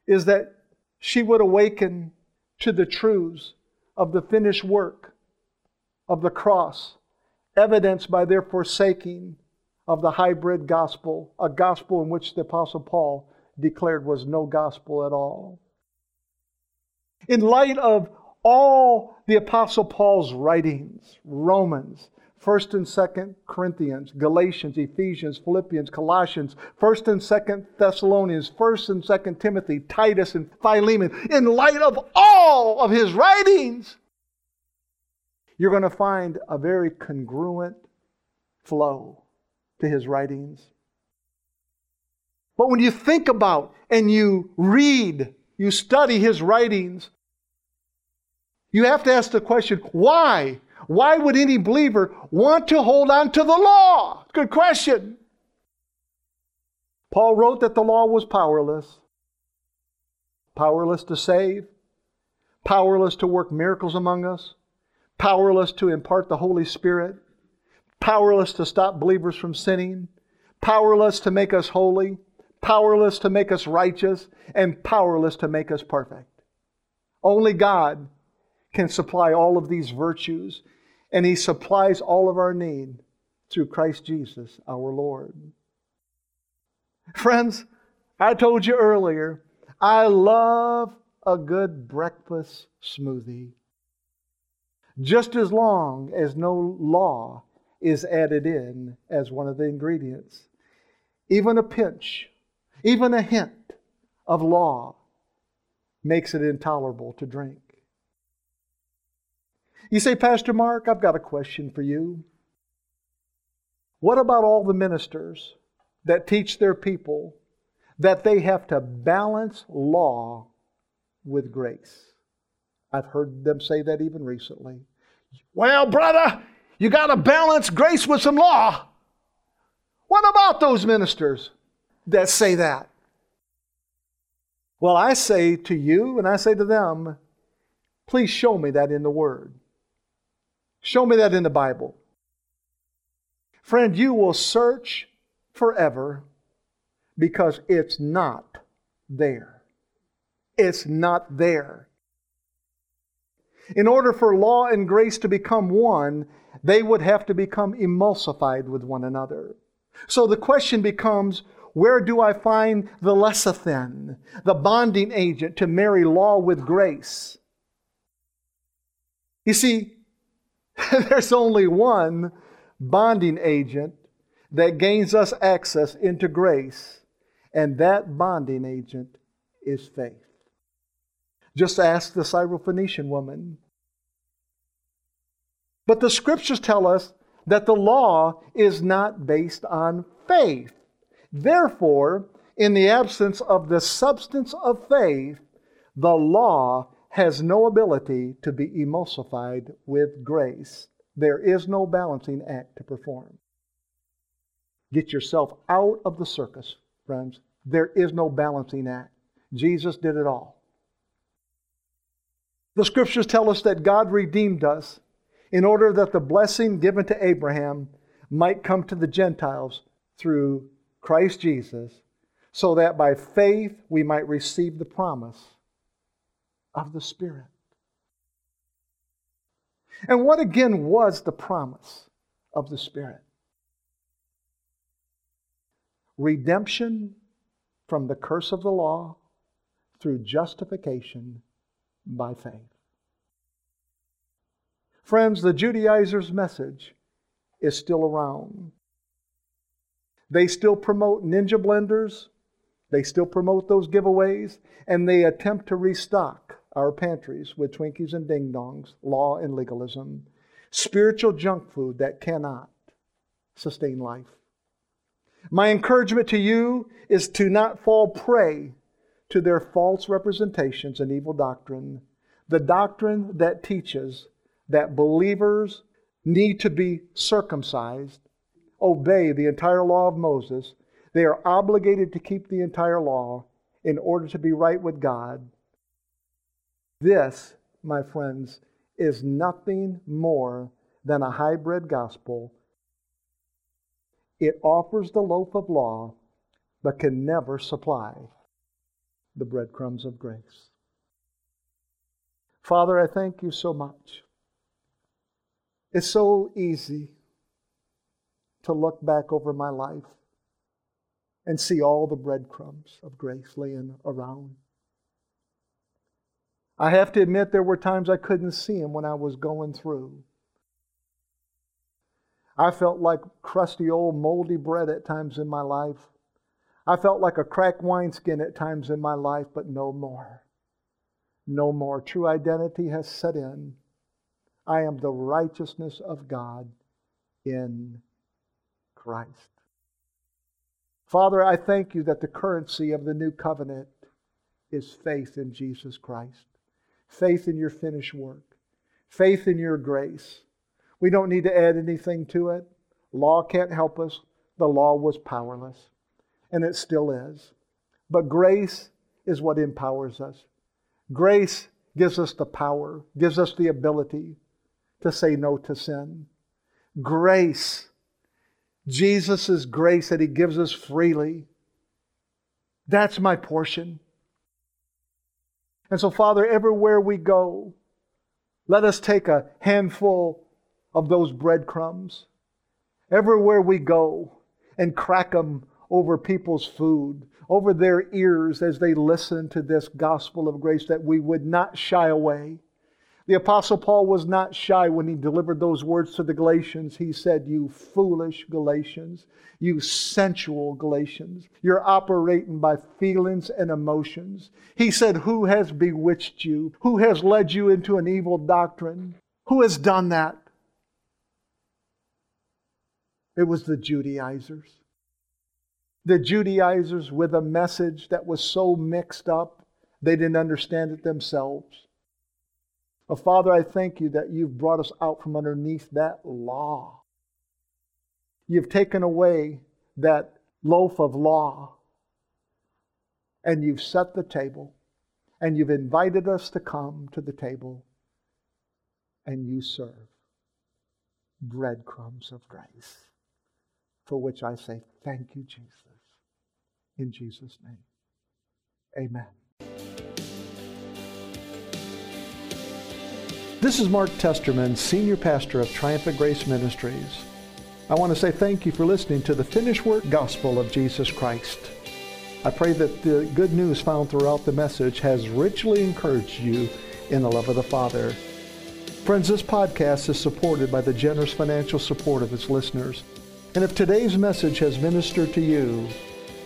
[0.08, 0.56] is that
[1.00, 2.12] she would awaken
[2.60, 3.54] to the truths
[3.96, 5.14] of the finished work
[6.10, 6.96] of the cross,
[7.56, 9.36] evidenced by their forsaking
[9.88, 15.06] of the hybrid gospel, a gospel in which the Apostle Paul declared was no gospel
[15.06, 15.60] at all.
[17.28, 18.10] In light of
[18.44, 22.10] all the Apostle Paul's writings, Romans,
[22.44, 29.40] 1st and 2nd Corinthians, Galatians, Ephesians, Philippians, Colossians, 1st and 2nd Thessalonians, 1st and 2nd
[29.40, 33.98] Timothy, Titus, and Philemon, in light of all of his writings,
[35.58, 37.76] you're going to find a very congruent
[38.64, 39.24] flow
[39.82, 40.62] to his writings.
[42.58, 47.10] But when you think about and you read, you study his writings,
[48.72, 50.60] you have to ask the question why?
[50.88, 54.26] Why would any believer want to hold on to the law?
[54.34, 55.18] Good question.
[57.12, 59.00] Paul wrote that the law was powerless.
[60.56, 61.68] Powerless to save,
[62.66, 64.56] powerless to work miracles among us,
[65.18, 67.16] powerless to impart the Holy Spirit,
[68.00, 70.08] powerless to stop believers from sinning,
[70.62, 72.18] powerless to make us holy,
[72.62, 76.42] powerless to make us righteous, and powerless to make us perfect.
[77.24, 78.08] Only God
[78.74, 80.64] can supply all of these virtues,
[81.12, 83.00] and He supplies all of our need
[83.50, 85.34] through Christ Jesus our Lord.
[87.16, 87.66] Friends,
[88.20, 89.44] I told you earlier,
[89.80, 90.94] I love
[91.26, 93.52] a good breakfast smoothie.
[95.00, 97.44] Just as long as no law
[97.82, 100.44] is added in as one of the ingredients.
[101.30, 102.30] Even a pinch,
[102.84, 103.74] even a hint
[104.26, 104.96] of law
[106.04, 107.67] makes it intolerable to drink.
[109.90, 112.24] You say, Pastor Mark, I've got a question for you.
[114.00, 115.56] What about all the ministers
[116.06, 117.36] that teach their people
[118.00, 120.48] that they have to balance law
[121.26, 122.12] with grace?
[122.92, 124.82] I've heard them say that even recently.
[125.54, 126.42] Well, brother,
[126.78, 128.88] you got to balance grace with some law.
[130.08, 131.50] What about those ministers
[132.08, 132.90] that say that?
[134.80, 137.18] Well, I say to you and I say to them,
[138.06, 139.54] please show me that in the Word.
[140.82, 141.96] Show me that in the Bible.
[143.62, 145.10] Friend, you will search
[145.54, 146.24] forever
[147.18, 148.60] because it's not
[149.10, 149.62] there.
[150.58, 151.88] It's not there.
[153.76, 156.28] In order for law and grace to become one,
[156.64, 159.56] they would have to become emulsified with one another.
[160.08, 166.06] So the question becomes where do I find the lecithin, the bonding agent to marry
[166.06, 167.38] law with grace?
[169.46, 169.97] You see,
[171.10, 172.32] there's only one
[172.80, 173.94] bonding agent
[174.52, 177.02] that gains us access into grace,
[177.54, 179.18] and that bonding agent
[179.66, 180.14] is faith.
[181.56, 183.58] Just ask the Syrophoenician woman.
[185.88, 187.14] But the scriptures tell us
[187.48, 190.74] that the law is not based on faith.
[191.32, 195.40] Therefore, in the absence of the substance of faith,
[195.96, 200.88] the law has no ability to be emulsified with grace.
[201.16, 203.40] There is no balancing act to perform.
[204.94, 206.76] Get yourself out of the circus,
[207.08, 207.40] friends.
[207.66, 209.10] There is no balancing act.
[209.52, 210.62] Jesus did it all.
[212.76, 215.00] The scriptures tell us that God redeemed us
[215.52, 217.90] in order that the blessing given to Abraham
[218.30, 219.82] might come to the Gentiles
[220.20, 220.70] through
[221.02, 222.00] Christ Jesus,
[222.52, 225.57] so that by faith we might receive the promise
[226.78, 227.46] of the Spirit.
[230.08, 232.08] And what again was the promise
[232.54, 233.24] of the Spirit?
[236.20, 237.16] Redemption
[237.88, 239.18] from the curse of the law
[240.00, 241.42] through justification
[242.06, 242.76] by faith.
[245.02, 246.94] Friends, the Judaizers' message
[247.60, 248.72] is still around.
[250.30, 252.28] They still promote ninja blenders,
[252.92, 256.47] they still promote those giveaways, and they attempt to restock
[256.78, 260.28] our pantries with Twinkies and Ding Dongs, law and legalism,
[260.70, 262.70] spiritual junk food that cannot
[263.56, 264.28] sustain life.
[265.50, 268.76] My encouragement to you is to not fall prey
[269.30, 272.02] to their false representations and evil doctrine,
[272.48, 274.28] the doctrine that teaches
[274.70, 275.82] that believers
[276.24, 278.20] need to be circumcised,
[278.80, 280.76] obey the entire law of Moses.
[281.14, 283.46] They are obligated to keep the entire law
[283.84, 285.50] in order to be right with God
[287.00, 288.60] this, my friends,
[288.98, 290.72] is nothing more
[291.06, 292.54] than a hybrid gospel.
[294.40, 296.16] It offers the loaf of law,
[296.84, 298.14] but can never supply
[299.36, 300.70] the breadcrumbs of grace.
[302.64, 304.24] Father, I thank you so much.
[305.94, 307.10] It's so easy
[308.64, 310.04] to look back over my life
[311.46, 314.56] and see all the breadcrumbs of grace laying around.
[316.80, 319.74] I have to admit, there were times I couldn't see him when I was going
[319.74, 320.24] through.
[322.58, 325.98] I felt like crusty old moldy bread at times in my life.
[326.86, 330.44] I felt like a cracked wineskin at times in my life, but no more.
[331.48, 332.00] No more.
[332.00, 333.74] True identity has set in.
[334.66, 336.70] I am the righteousness of God
[337.46, 338.02] in
[338.96, 339.50] Christ.
[341.06, 343.88] Father, I thank you that the currency of the new covenant
[344.72, 346.57] is faith in Jesus Christ
[347.08, 348.58] faith in your finished work,
[349.10, 350.42] faith in your grace.
[351.00, 352.66] We don't need to add anything to it.
[353.14, 354.22] Law can't help us.
[354.58, 355.90] The law was powerless,
[356.52, 357.52] and it still is.
[358.10, 358.90] But grace
[359.26, 360.46] is what empowers us.
[361.14, 364.36] Grace gives us the power, gives us the ability
[365.02, 366.26] to say no to sin.
[367.02, 367.90] Grace,
[368.88, 371.46] Jesus' grace that He gives us freely,
[372.88, 374.00] that's my portion.
[375.90, 377.74] And so, Father, everywhere we go,
[378.68, 380.44] let us take a handful
[380.94, 382.26] of those breadcrumbs.
[383.10, 384.38] Everywhere we go
[384.78, 390.50] and crack them over people's food, over their ears as they listen to this gospel
[390.50, 392.60] of grace, that we would not shy away,
[393.28, 396.96] The Apostle Paul was not shy when he delivered those words to the Galatians.
[396.96, 399.26] He said, You foolish Galatians,
[399.60, 404.50] you sensual Galatians, you're operating by feelings and emotions.
[404.76, 406.72] He said, Who has bewitched you?
[406.80, 409.16] Who has led you into an evil doctrine?
[409.48, 410.38] Who has done that?
[413.36, 414.70] It was the Judaizers.
[416.06, 419.66] The Judaizers with a message that was so mixed up,
[420.02, 421.87] they didn't understand it themselves.
[423.16, 427.04] Father, I thank you that you've brought us out from underneath that law.
[428.48, 429.62] You've taken away
[429.96, 431.76] that loaf of law
[433.44, 434.74] and you've set the table
[435.40, 437.86] and you've invited us to come to the table
[439.26, 440.08] and you serve
[441.42, 443.06] breadcrumbs of grace,
[444.06, 445.72] for which I say thank you, Jesus.
[446.98, 447.78] In Jesus' name,
[448.98, 450.07] amen.
[453.60, 457.26] This is Mark Testerman, Senior Pastor of Triumphant Grace Ministries.
[457.90, 461.10] I want to say thank you for listening to the finished work gospel of Jesus
[461.10, 461.58] Christ.
[462.46, 466.70] I pray that the good news found throughout the message has richly encouraged you
[467.10, 468.12] in the love of the Father.
[469.06, 473.04] Friends, this podcast is supported by the generous financial support of its listeners.
[473.56, 475.90] And if today's message has ministered to you,